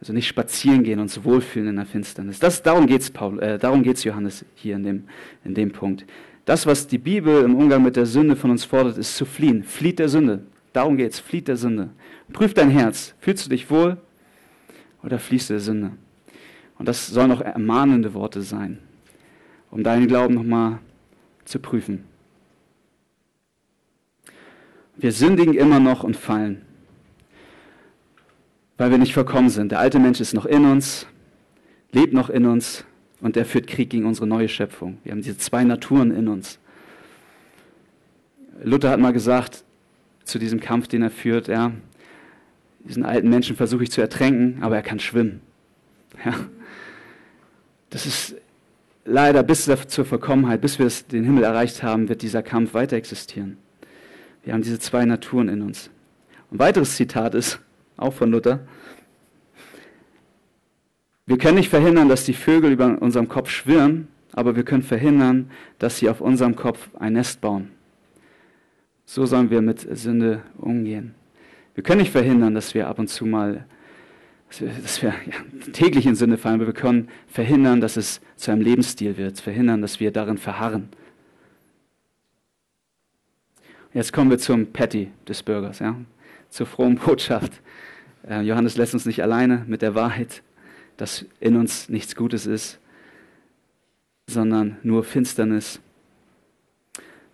Also 0.00 0.14
nicht 0.14 0.28
spazieren 0.28 0.82
gehen, 0.82 0.98
uns 0.98 1.22
wohlfühlen 1.24 1.68
in 1.68 1.76
der 1.76 1.84
Finsternis. 1.84 2.38
Das, 2.38 2.62
darum 2.62 2.86
geht 2.86 3.02
es 3.02 3.10
äh, 3.10 4.08
Johannes 4.08 4.46
hier 4.54 4.76
in 4.76 4.82
dem, 4.82 5.04
in 5.44 5.54
dem 5.54 5.72
Punkt. 5.72 6.06
Das, 6.46 6.66
was 6.66 6.86
die 6.86 6.98
Bibel 6.98 7.44
im 7.44 7.54
Umgang 7.54 7.82
mit 7.82 7.96
der 7.96 8.06
Sünde 8.06 8.34
von 8.34 8.50
uns 8.50 8.64
fordert, 8.64 8.96
ist 8.96 9.16
zu 9.16 9.26
fliehen. 9.26 9.62
Flieht 9.62 9.98
der 9.98 10.08
Sünde. 10.08 10.46
Darum 10.72 10.96
geht 10.96 11.12
es. 11.12 11.20
Flieht 11.20 11.48
der 11.48 11.56
Sünde. 11.56 11.90
Prüf 12.32 12.54
dein 12.54 12.70
Herz. 12.70 13.14
Fühlst 13.20 13.44
du 13.44 13.50
dich 13.50 13.70
wohl? 13.70 13.98
Oder 15.02 15.18
fließt 15.18 15.50
der 15.50 15.60
Sünde? 15.60 15.92
Und 16.78 16.86
das 16.86 17.06
sollen 17.06 17.32
auch 17.32 17.40
ermahnende 17.40 18.14
Worte 18.14 18.42
sein, 18.42 18.78
um 19.70 19.82
deinen 19.82 20.08
Glauben 20.08 20.34
nochmal 20.34 20.78
zu 21.44 21.58
prüfen. 21.58 22.04
Wir 24.96 25.12
sündigen 25.12 25.54
immer 25.54 25.80
noch 25.80 26.04
und 26.04 26.16
fallen, 26.16 26.62
weil 28.78 28.90
wir 28.90 28.98
nicht 28.98 29.14
vollkommen 29.14 29.48
sind. 29.48 29.72
Der 29.72 29.78
alte 29.78 29.98
Mensch 29.98 30.20
ist 30.20 30.34
noch 30.34 30.46
in 30.46 30.64
uns, 30.64 31.06
lebt 31.92 32.12
noch 32.12 32.30
in 32.30 32.46
uns 32.46 32.84
und 33.20 33.36
er 33.36 33.44
führt 33.44 33.66
Krieg 33.66 33.90
gegen 33.90 34.06
unsere 34.06 34.26
neue 34.26 34.48
Schöpfung. 34.48 34.98
Wir 35.04 35.12
haben 35.12 35.22
diese 35.22 35.38
zwei 35.38 35.64
Naturen 35.64 36.10
in 36.10 36.28
uns. 36.28 36.58
Luther 38.62 38.90
hat 38.90 39.00
mal 39.00 39.12
gesagt, 39.12 39.64
zu 40.24 40.38
diesem 40.38 40.60
Kampf, 40.60 40.88
den 40.88 41.02
er 41.02 41.10
führt, 41.10 41.48
ja, 41.48 41.72
diesen 42.84 43.04
alten 43.04 43.28
Menschen 43.28 43.56
versuche 43.56 43.82
ich 43.82 43.90
zu 43.90 44.00
ertränken, 44.00 44.62
aber 44.62 44.76
er 44.76 44.82
kann 44.82 45.00
schwimmen. 45.00 45.40
Ja. 46.24 46.34
Das 47.90 48.06
ist 48.06 48.36
leider 49.04 49.42
bis 49.42 49.64
zur 49.64 50.04
Vollkommenheit, 50.04 50.60
bis 50.60 50.78
wir 50.78 50.88
den 51.10 51.24
Himmel 51.24 51.44
erreicht 51.44 51.82
haben, 51.82 52.08
wird 52.08 52.22
dieser 52.22 52.42
Kampf 52.42 52.74
weiter 52.74 52.96
existieren. 52.96 53.58
Wir 54.44 54.54
haben 54.54 54.62
diese 54.62 54.78
zwei 54.78 55.04
Naturen 55.04 55.48
in 55.48 55.62
uns. 55.62 55.90
Ein 56.50 56.58
weiteres 56.58 56.96
Zitat 56.96 57.34
ist, 57.34 57.60
auch 57.96 58.14
von 58.14 58.30
Luther, 58.30 58.60
wir 61.26 61.38
können 61.38 61.58
nicht 61.58 61.70
verhindern, 61.70 62.08
dass 62.08 62.24
die 62.24 62.34
Vögel 62.34 62.72
über 62.72 63.00
unserem 63.00 63.28
Kopf 63.28 63.50
schwirren, 63.50 64.08
aber 64.32 64.56
wir 64.56 64.64
können 64.64 64.82
verhindern, 64.82 65.50
dass 65.78 65.98
sie 65.98 66.08
auf 66.08 66.20
unserem 66.20 66.56
Kopf 66.56 66.88
ein 66.98 67.12
Nest 67.12 67.40
bauen. 67.40 67.70
So 69.04 69.26
sollen 69.26 69.50
wir 69.50 69.60
mit 69.60 69.86
Sünde 69.96 70.42
umgehen. 70.58 71.14
Wir 71.74 71.82
können 71.82 72.00
nicht 72.00 72.12
verhindern, 72.12 72.54
dass 72.54 72.74
wir 72.74 72.88
ab 72.88 72.98
und 72.98 73.08
zu 73.08 73.26
mal, 73.26 73.64
dass 74.48 74.60
wir, 74.60 74.68
dass 74.68 75.02
wir 75.02 75.14
ja, 75.26 75.70
täglich 75.72 76.06
in 76.06 76.14
Sünde 76.14 76.36
fallen, 76.36 76.56
aber 76.56 76.66
wir 76.66 76.74
können 76.74 77.08
verhindern, 77.28 77.80
dass 77.80 77.96
es 77.96 78.20
zu 78.36 78.50
einem 78.50 78.62
Lebensstil 78.62 79.16
wird, 79.16 79.40
verhindern, 79.40 79.80
dass 79.80 80.00
wir 80.00 80.10
darin 80.10 80.38
verharren. 80.38 80.88
Jetzt 83.92 84.12
kommen 84.12 84.30
wir 84.30 84.38
zum 84.38 84.66
Patty 84.66 85.10
des 85.26 85.42
Bürgers, 85.42 85.80
ja? 85.80 85.96
zur 86.48 86.66
frohen 86.66 86.96
Botschaft. 86.96 87.60
Äh, 88.28 88.42
Johannes 88.42 88.76
lässt 88.76 88.94
uns 88.94 89.06
nicht 89.06 89.22
alleine 89.22 89.64
mit 89.66 89.82
der 89.82 89.94
Wahrheit, 89.94 90.42
dass 90.96 91.24
in 91.40 91.56
uns 91.56 91.88
nichts 91.88 92.14
Gutes 92.14 92.46
ist, 92.46 92.78
sondern 94.28 94.76
nur 94.82 95.02
Finsternis. 95.02 95.80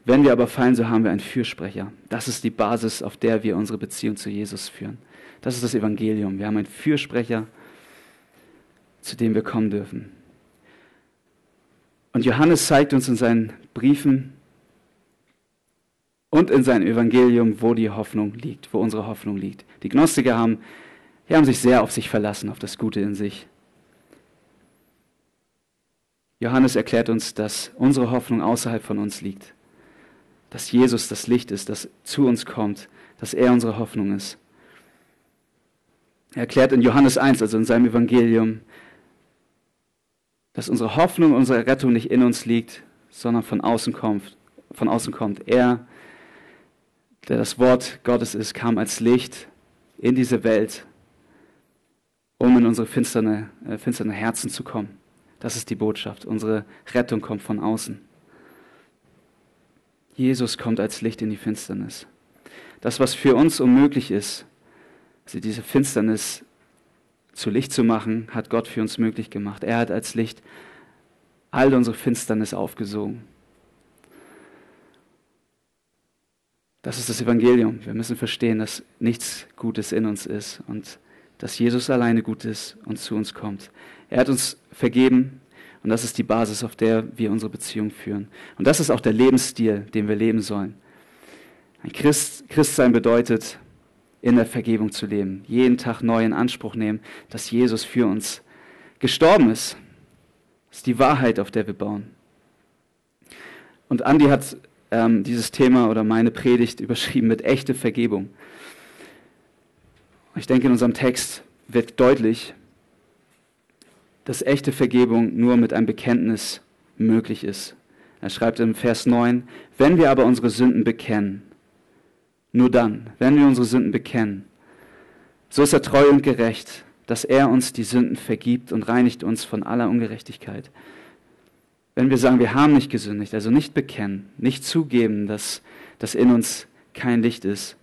Wenn 0.07 0.23
wir 0.23 0.31
aber 0.31 0.47
fallen, 0.47 0.77
so 0.77 0.89
haben 0.89 1.03
wir 1.03 1.11
einen 1.11 1.19
Fürsprecher. 1.19 1.93
Das 2.09 2.29
ist 2.29 2.45
die 2.45 2.51
Basis, 2.51 3.03
auf 3.03 3.17
der 3.17 3.43
wir 3.43 3.57
unsere 3.57 3.77
Beziehung 3.77 4.17
zu 4.17 4.31
Jesus 4.31 4.69
führen. 4.69 4.99
Das 5.41 5.57
ist 5.57 5.65
das 5.65 5.75
Evangelium. 5.75 6.39
Wir 6.39 6.47
haben 6.47 6.57
einen 6.57 6.67
Fürsprecher, 6.67 7.49
zu 9.01 9.17
dem 9.17 9.35
wir 9.35 9.43
kommen 9.43 9.69
dürfen. 9.69 10.13
Und 12.13 12.25
Johannes 12.25 12.67
zeigt 12.69 12.95
uns 12.95 13.09
in 13.09 13.17
seinen 13.17 13.53
Briefen 13.75 14.33
und 16.31 16.51
in 16.51 16.63
sein 16.63 16.87
Evangelium, 16.87 17.61
wo 17.61 17.75
die 17.75 17.91
Hoffnung 17.91 18.33
liegt, 18.35 18.73
wo 18.73 18.79
unsere 18.79 19.09
Hoffnung 19.09 19.37
liegt. 19.37 19.65
Die 19.83 19.89
Gnostiker 19.89 20.39
haben, 20.39 20.59
die 21.29 21.35
haben 21.35 21.45
sich 21.45 21.59
sehr 21.59 21.83
auf 21.83 21.91
sich 21.91 22.09
verlassen, 22.09 22.49
auf 22.49 22.61
das 22.61 22.79
Gute 22.79 23.01
in 23.01 23.17
sich. 23.17 23.49
Johannes 26.39 26.77
erklärt 26.77 27.09
uns, 27.09 27.35
dass 27.35 27.73
unsere 27.75 28.13
Hoffnung 28.13 28.41
außerhalb 28.41 28.85
von 28.85 28.99
uns 28.99 29.21
liegt, 29.21 29.56
dass 30.57 30.73
Jesus 30.73 31.07
das 31.09 31.27
Licht 31.27 31.51
ist, 31.51 31.69
das 31.69 31.87
zu 32.03 32.27
uns 32.27 32.47
kommt, 32.47 32.89
dass 33.21 33.35
er 33.35 33.53
unsere 33.53 33.77
Hoffnung 33.77 34.17
ist. 34.17 34.39
Er 36.33 36.41
erklärt 36.41 36.73
in 36.73 36.81
Johannes 36.81 37.19
1, 37.19 37.43
also 37.43 37.59
in 37.59 37.67
seinem 37.67 37.85
Evangelium, 37.85 38.63
dass 40.55 40.71
unsere 40.71 40.97
Hoffnung, 40.97 41.35
unsere 41.35 41.67
Rettung 41.67 41.93
nicht 41.93 42.11
in 42.11 42.23
uns 42.23 42.47
liegt, 42.47 42.83
sondern 43.11 43.43
von 43.43 43.61
außen 43.61 43.93
kommt. 43.93 44.39
Von 44.73 44.89
außen 44.89 45.13
kommt. 45.13 45.47
Er, 45.47 45.87
der 47.29 47.37
das 47.37 47.59
Wort 47.59 48.01
Gottes 48.03 48.35
ist, 48.35 48.55
kam 48.55 48.79
als 48.79 48.99
Licht 49.01 49.49
in 49.99 50.15
diese 50.15 50.43
Welt, 50.43 50.87
um 52.39 52.57
in 52.57 52.65
unsere 52.65 52.87
finsterne, 52.87 53.51
äh, 53.69 53.77
finsterne 53.77 54.15
Herzen 54.15 54.49
zu 54.49 54.65
kommen. 54.65 54.97
Das 55.39 55.55
ist 55.55 55.69
die 55.69 55.77
Botschaft. 55.77 56.25
Unsere 56.25 56.65
Rettung 56.95 57.21
kommt 57.21 57.43
von 57.43 57.61
außen. 57.61 58.06
Jesus 60.17 60.59
kommt 60.59 60.81
als 60.81 61.03
Licht 61.03 61.23
in 61.23 61.31
die 61.31 61.37
Finsternis. 61.37 62.07
Das, 62.81 63.01
was 63.01 63.15
für 63.15 63.37
uns 63.37 63.61
unmöglich 63.61 64.11
ist, 64.11 64.47
also 65.27 65.41
diese 65.41 65.63
Finsternis 65.63 66.45
zu 67.33 67.51
Licht 67.51 67.73
zu 67.73 67.85
machen, 67.85 68.29
hat 68.31 68.49
Gott 68.49 68.67
für 68.67 68.81
uns 68.81 68.97
möglich 68.97 69.29
gemacht. 69.29 69.63
Er 69.63 69.79
hat 69.79 69.91
als 69.91 70.15
Licht 70.15 70.43
all 71.51 71.75
unsere 71.75 71.97
Finsternis 71.97 72.55
aufgesogen. 72.55 73.25
Das 76.83 76.99
ist 76.99 77.09
das 77.09 77.21
Evangelium. 77.21 77.85
Wir 77.85 77.95
müssen 77.95 78.17
verstehen, 78.17 78.59
dass 78.59 78.85
nichts 79.01 79.47
Gutes 79.57 79.93
in 79.93 80.07
uns 80.07 80.25
ist 80.25 80.63
und 80.67 80.99
dass 81.39 81.59
Jesus 81.59 81.91
alleine 81.91 82.23
gut 82.23 82.45
ist 82.45 82.79
und 82.85 82.99
zu 82.99 83.17
uns 83.17 83.35
kommt. 83.35 83.71
Er 84.09 84.21
hat 84.21 84.29
uns 84.29 84.57
vergeben 84.71 85.41
und 85.87 85.91
das 85.91 86.03
ist 86.03 86.19
die 86.19 86.25
Basis, 86.25 86.65
auf 86.65 86.75
der 86.75 87.17
wir 87.17 87.31
unsere 87.31 87.49
Beziehung 87.49 87.93
führen. 87.93 88.27
Und 88.59 88.67
das 88.67 88.81
ist 88.81 88.91
auch 88.91 88.99
der 88.99 89.13
Lebensstil, 89.13 89.87
den 89.95 90.09
wir 90.09 90.17
leben 90.17 90.41
sollen. 90.41 90.75
Ein 91.85 91.93
Christ, 91.93 92.49
Christsein 92.49 92.91
bedeutet, 92.91 93.61
in 94.21 94.35
der 94.35 94.47
Vergebung 94.47 94.91
zu 94.91 95.07
leben. 95.07 95.45
Jeden 95.47 95.77
Tag 95.77 96.03
neu 96.03 96.25
in 96.25 96.33
Anspruch 96.33 96.75
nehmen, 96.75 96.99
dass 97.31 97.53
Jesus 97.53 97.85
für 97.85 98.05
uns 98.05 98.43
gestorben 98.99 99.49
ist. 99.49 99.77
Das 100.71 100.79
ist 100.79 100.87
die 100.89 100.99
Wahrheit, 100.99 101.39
auf 101.39 101.53
der 101.53 101.69
wir 101.69 101.75
bauen. 101.75 102.11
Und 103.89 104.05
Andi 104.05 104.25
hat 104.25 104.57
ähm, 104.91 105.23
dieses 105.23 105.53
Thema 105.53 105.89
oder 105.89 106.03
meine 106.03 106.33
Predigt 106.33 106.81
überschrieben 106.81 107.29
mit 107.29 107.45
echte 107.45 107.75
Vergebung. 107.75 108.31
Ich 110.35 110.49
denke, 110.49 110.67
in 110.67 110.73
unserem 110.73 110.95
Text 110.95 111.45
wird 111.69 112.01
deutlich, 112.01 112.55
dass 114.27 114.43
echte 114.43 114.73
Vergebung 114.73 115.37
nur 115.37 115.57
mit 115.57 115.73
einem 115.73 115.87
Bekenntnis 115.87 116.61
möglich 116.99 117.45
ist. 117.45 117.77
Er 118.21 118.29
schreibt 118.29 118.61
im 118.61 118.75
Vers 118.75 119.07
9, 119.07 119.45
wenn 119.79 119.97
wir 119.97 120.11
aber 120.11 120.25
unsere 120.25 120.51
Sünden 120.51 120.85
bekennen, 120.85 121.43
nur 122.53 122.71
dann, 122.71 123.11
wenn 123.19 123.37
wir 123.37 123.47
unsere 123.47 123.65
Sünden 123.65 123.93
bekennen, 123.93 124.45
so 125.49 125.63
ist 125.63 125.73
er 125.73 125.81
treu 125.81 126.11
und 126.11 126.23
gerecht, 126.23 126.85
dass 127.07 127.25
er 127.25 127.49
uns 127.49 127.73
die 127.73 127.85
Sünden 127.85 128.17
vergibt 128.17 128.73
und 128.73 128.89
reinigt 128.89 129.23
uns 129.23 129.45
von 129.45 129.63
aller 129.63 129.89
Ungerechtigkeit. 129.89 130.71
Wenn 131.95 132.11
wir 132.11 132.19
sagen, 132.19 132.41
wir 132.41 132.53
haben 132.53 132.75
nicht 132.75 132.91
gesündigt, 132.91 133.33
also 133.33 133.51
nicht 133.51 133.75
bekennen, 133.75 134.29
nicht 134.39 134.65
zugeben, 134.65 135.29
dass, 135.29 135.63
dass 136.01 136.17
in 136.17 136.33
uns 136.33 136.67
kein 136.95 137.23
Licht 137.23 137.45
ist, 137.45 137.77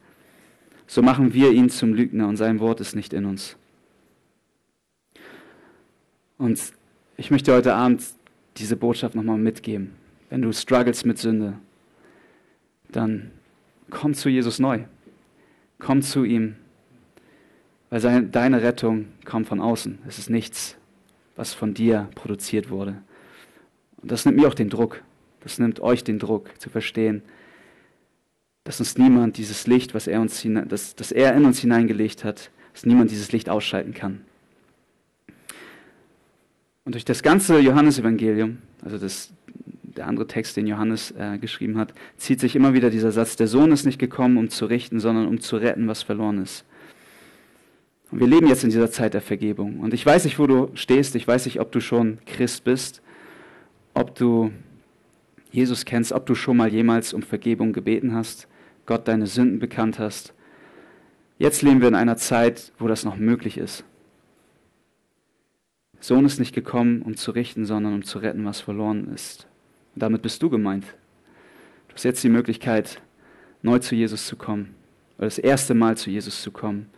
so 0.88 1.02
machen 1.02 1.34
wir 1.34 1.52
ihn 1.52 1.70
zum 1.70 1.94
Lügner 1.94 2.28
und 2.28 2.36
sein 2.36 2.60
Wort 2.60 2.82
ist 2.82 2.96
nicht 2.96 3.14
in 3.14 3.24
uns. 3.24 3.56
Und 6.44 6.60
ich 7.16 7.32
möchte 7.32 7.54
heute 7.54 7.74
Abend 7.74 8.04
diese 8.58 8.76
Botschaft 8.76 9.16
nochmal 9.16 9.38
mitgeben. 9.38 9.96
Wenn 10.30 10.42
du 10.42 10.52
struggles 10.52 11.06
mit 11.06 11.18
Sünde, 11.18 11.54
dann 12.92 13.32
Komm 13.90 14.14
zu 14.14 14.28
Jesus 14.28 14.60
neu. 14.60 14.82
Komm 15.80 16.02
zu 16.02 16.26
ihm, 16.26 16.58
weil 17.90 18.02
seine, 18.02 18.24
deine 18.24 18.62
Rettung 18.62 19.06
kommt 19.24 19.48
von 19.48 19.62
außen. 19.62 20.00
Es 20.06 20.18
ist 20.20 20.30
nichts, 20.30 20.76
was 21.38 21.54
von 21.54 21.74
dir 21.74 22.10
produziert 22.14 22.70
wurde. 22.70 23.02
Und 24.02 24.12
das 24.12 24.26
nimmt 24.26 24.38
mir 24.38 24.50
auch 24.50 24.54
den 24.54 24.70
Druck. 24.70 25.02
Das 25.40 25.60
nimmt 25.60 25.80
euch 25.80 26.04
den 26.04 26.20
Druck 26.20 26.60
zu 26.60 26.70
verstehen, 26.70 27.22
dass 28.66 28.82
uns 28.82 28.98
niemand 28.98 29.38
dieses 29.38 29.66
Licht, 29.66 29.94
was 29.94 30.08
er 30.08 30.20
uns 30.20 30.46
das, 30.68 30.94
das 30.96 31.14
er 31.14 31.36
in 31.36 31.46
uns 31.46 31.60
hineingelegt 31.60 32.26
hat, 32.26 32.52
dass 32.74 32.86
niemand 32.86 33.12
dieses 33.12 33.32
Licht 33.32 33.48
ausschalten 33.48 33.94
kann. 33.94 34.26
Und 36.86 36.96
durch 36.96 37.06
das 37.06 37.24
ganze 37.24 37.60
Johannesevangelium, 37.60 38.58
also 38.84 38.98
das, 38.98 39.32
der 39.84 40.08
andere 40.08 40.28
Text, 40.28 40.58
den 40.58 40.68
Johannes 40.68 41.12
äh, 41.12 41.38
geschrieben 41.38 41.78
hat, 41.78 41.94
zieht 42.18 42.40
sich 42.40 42.56
immer 42.56 42.74
wieder 42.74 42.90
dieser 42.90 43.12
Satz, 43.12 43.36
der 43.36 43.48
Sohn 43.48 43.72
ist 43.72 43.86
nicht 43.86 44.00
gekommen, 44.00 44.38
um 44.38 44.50
zu 44.50 44.66
richten, 44.66 45.00
sondern 45.00 45.28
um 45.28 45.40
zu 45.40 45.56
retten, 45.58 45.88
was 45.88 46.04
verloren 46.04 46.42
ist. 46.42 46.66
Und 48.12 48.20
wir 48.20 48.28
leben 48.28 48.48
jetzt 48.48 48.64
in 48.64 48.70
dieser 48.70 48.92
Zeit 48.92 49.14
der 49.14 49.22
Vergebung. 49.22 49.80
Und 49.80 49.94
ich 49.94 50.06
weiß 50.06 50.26
nicht, 50.26 50.38
wo 50.38 50.46
du 50.46 50.70
stehst, 50.76 51.16
ich 51.16 51.28
weiß 51.28 51.46
nicht, 51.46 51.60
ob 51.60 51.72
du 51.72 51.80
schon 51.80 52.20
Christ 52.26 52.64
bist, 52.64 53.02
ob 53.94 54.14
du 54.16 54.52
Jesus 55.52 55.86
kennst, 55.86 56.12
ob 56.12 56.26
du 56.26 56.36
schon 56.36 56.58
mal 56.58 56.72
jemals 56.72 57.14
um 57.14 57.22
Vergebung 57.22 57.74
gebeten 57.74 58.14
hast, 58.14 58.48
Gott 58.86 59.08
deine 59.08 59.28
Sünden 59.28 59.60
bekannt 59.60 60.00
hast. 60.00 60.34
Jetzt 61.40 61.62
leben 61.62 61.82
wir 61.82 61.88
in 61.88 61.96
einer 61.96 62.18
Zeit, 62.18 62.72
wo 62.78 62.88
das 62.88 63.06
noch 63.06 63.16
möglich 63.16 63.58
ist. 63.58 63.84
Sohn 66.04 66.26
ist 66.26 66.38
nicht 66.38 66.54
gekommen, 66.54 67.02
um 67.02 67.16
zu 67.16 67.32
richten, 67.32 67.66
sondern 67.66 67.94
um 67.94 68.04
zu 68.04 68.20
retten, 68.20 68.44
was 68.44 68.60
verloren 68.60 69.08
ist. 69.16 69.48
Und 69.96 70.04
damit 70.04 70.22
bist 70.22 70.44
du 70.44 70.50
gemeint. 70.50 70.84
Du 71.88 71.96
hast 71.96 72.04
jetzt 72.04 72.22
die 72.26 72.30
Möglichkeit, 72.30 73.02
neu 73.62 73.80
zu 73.80 73.96
Jesus 73.96 74.28
zu 74.28 74.36
kommen, 74.36 74.76
oder 75.18 75.28
das 75.28 75.38
erste 75.38 75.74
Mal 75.74 75.96
zu 75.96 76.10
Jesus 76.10 76.42
zu 76.42 76.52
kommen 76.52 76.90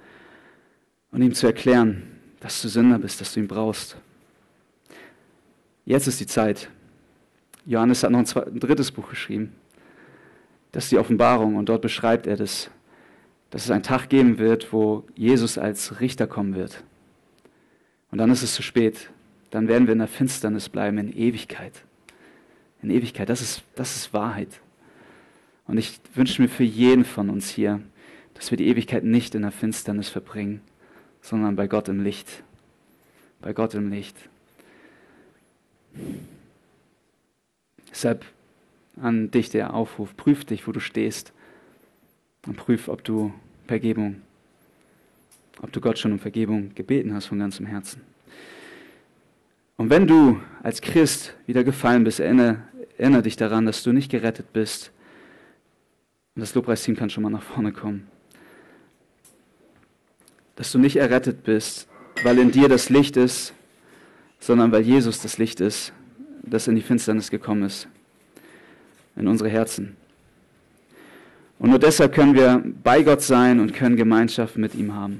und 1.11 1.21
ihm 1.21 1.35
zu 1.35 1.45
erklären, 1.45 2.01
dass 2.39 2.63
du 2.63 2.67
Sünder 2.67 2.97
bist, 2.97 3.21
dass 3.21 3.31
du 3.31 3.41
ihn 3.41 3.47
brauchst. 3.47 3.95
Jetzt 5.85 6.07
ist 6.07 6.19
die 6.19 6.25
Zeit. 6.25 6.71
Johannes 7.67 8.01
hat 8.01 8.09
noch 8.09 8.17
ein, 8.17 8.43
ein 8.47 8.59
drittes 8.59 8.91
Buch 8.91 9.07
geschrieben. 9.07 9.53
Das 10.71 10.85
ist 10.85 10.91
die 10.91 10.97
Offenbarung 10.97 11.57
und 11.57 11.69
dort 11.69 11.83
beschreibt 11.83 12.25
er 12.25 12.37
das, 12.37 12.71
dass 13.51 13.65
es 13.65 13.69
einen 13.69 13.83
Tag 13.83 14.09
geben 14.09 14.39
wird, 14.39 14.73
wo 14.73 15.03
Jesus 15.13 15.59
als 15.59 15.99
Richter 15.99 16.25
kommen 16.25 16.55
wird. 16.55 16.83
Und 18.15 18.19
dann 18.19 18.31
ist 18.31 18.43
es 18.43 18.55
zu 18.55 18.63
spät. 18.63 19.09
Dann 19.51 19.67
werden 19.67 19.87
wir 19.87 19.91
in 19.91 19.99
der 19.99 20.07
Finsternis 20.07 20.69
bleiben 20.69 20.97
in 20.97 21.11
Ewigkeit 21.11 21.83
in 22.85 22.91
Ewigkeit. 22.91 23.29
Das 23.29 23.41
ist, 23.41 23.63
das 23.75 23.95
ist 23.95 24.13
Wahrheit. 24.13 24.61
Und 25.67 25.77
ich 25.77 25.99
wünsche 26.13 26.41
mir 26.41 26.47
für 26.47 26.63
jeden 26.63 27.03
von 27.03 27.29
uns 27.29 27.49
hier, 27.49 27.81
dass 28.35 28.51
wir 28.51 28.57
die 28.57 28.67
Ewigkeit 28.67 29.03
nicht 29.03 29.33
in 29.35 29.41
der 29.41 29.51
Finsternis 29.51 30.09
verbringen, 30.09 30.61
sondern 31.21 31.55
bei 31.55 31.67
Gott 31.67 31.89
im 31.89 32.03
Licht. 32.03 32.43
Bei 33.41 33.53
Gott 33.53 33.73
im 33.73 33.89
Licht. 33.89 34.15
Deshalb 37.89 38.25
an 39.01 39.31
dich 39.31 39.49
der 39.49 39.73
Aufruf, 39.73 40.15
prüf 40.15 40.45
dich, 40.45 40.67
wo 40.67 40.71
du 40.71 40.79
stehst 40.79 41.33
und 42.45 42.55
prüf, 42.57 42.87
ob 42.87 43.03
du 43.03 43.33
Vergebung, 43.67 44.21
ob 45.61 45.71
du 45.71 45.81
Gott 45.81 45.97
schon 45.97 46.11
um 46.11 46.19
Vergebung 46.19 46.73
gebeten 46.75 47.13
hast 47.13 47.27
von 47.27 47.39
ganzem 47.39 47.65
Herzen. 47.65 48.01
Und 49.77 49.89
wenn 49.89 50.07
du 50.07 50.39
als 50.63 50.81
Christ 50.81 51.33
wieder 51.47 51.63
gefallen 51.63 52.03
bist, 52.03 52.19
erinnere, 52.19 52.61
erinnere 52.97 53.23
dich 53.23 53.35
daran, 53.35 53.65
dass 53.65 53.83
du 53.83 53.91
nicht 53.91 54.09
gerettet 54.09 54.53
bist. 54.53 54.91
Und 56.35 56.41
das 56.41 56.55
Lobpreisteam 56.55 56.95
kann 56.95 57.09
schon 57.09 57.23
mal 57.23 57.29
nach 57.29 57.43
vorne 57.43 57.71
kommen. 57.71 58.07
Dass 60.55 60.71
du 60.71 60.79
nicht 60.79 60.95
errettet 60.95 61.43
bist, 61.43 61.87
weil 62.23 62.39
in 62.39 62.51
dir 62.51 62.69
das 62.69 62.89
Licht 62.89 63.17
ist, 63.17 63.53
sondern 64.39 64.71
weil 64.71 64.81
Jesus 64.81 65.21
das 65.21 65.37
Licht 65.37 65.59
ist, 65.59 65.91
das 66.43 66.67
in 66.67 66.75
die 66.75 66.81
Finsternis 66.81 67.29
gekommen 67.31 67.63
ist, 67.63 67.87
in 69.15 69.27
unsere 69.27 69.49
Herzen. 69.49 69.97
Und 71.59 71.69
nur 71.69 71.79
deshalb 71.79 72.13
können 72.13 72.35
wir 72.35 72.63
bei 72.83 73.01
Gott 73.01 73.21
sein 73.21 73.59
und 73.59 73.73
können 73.73 73.95
Gemeinschaft 73.95 74.57
mit 74.57 74.75
ihm 74.75 74.93
haben. 74.93 75.19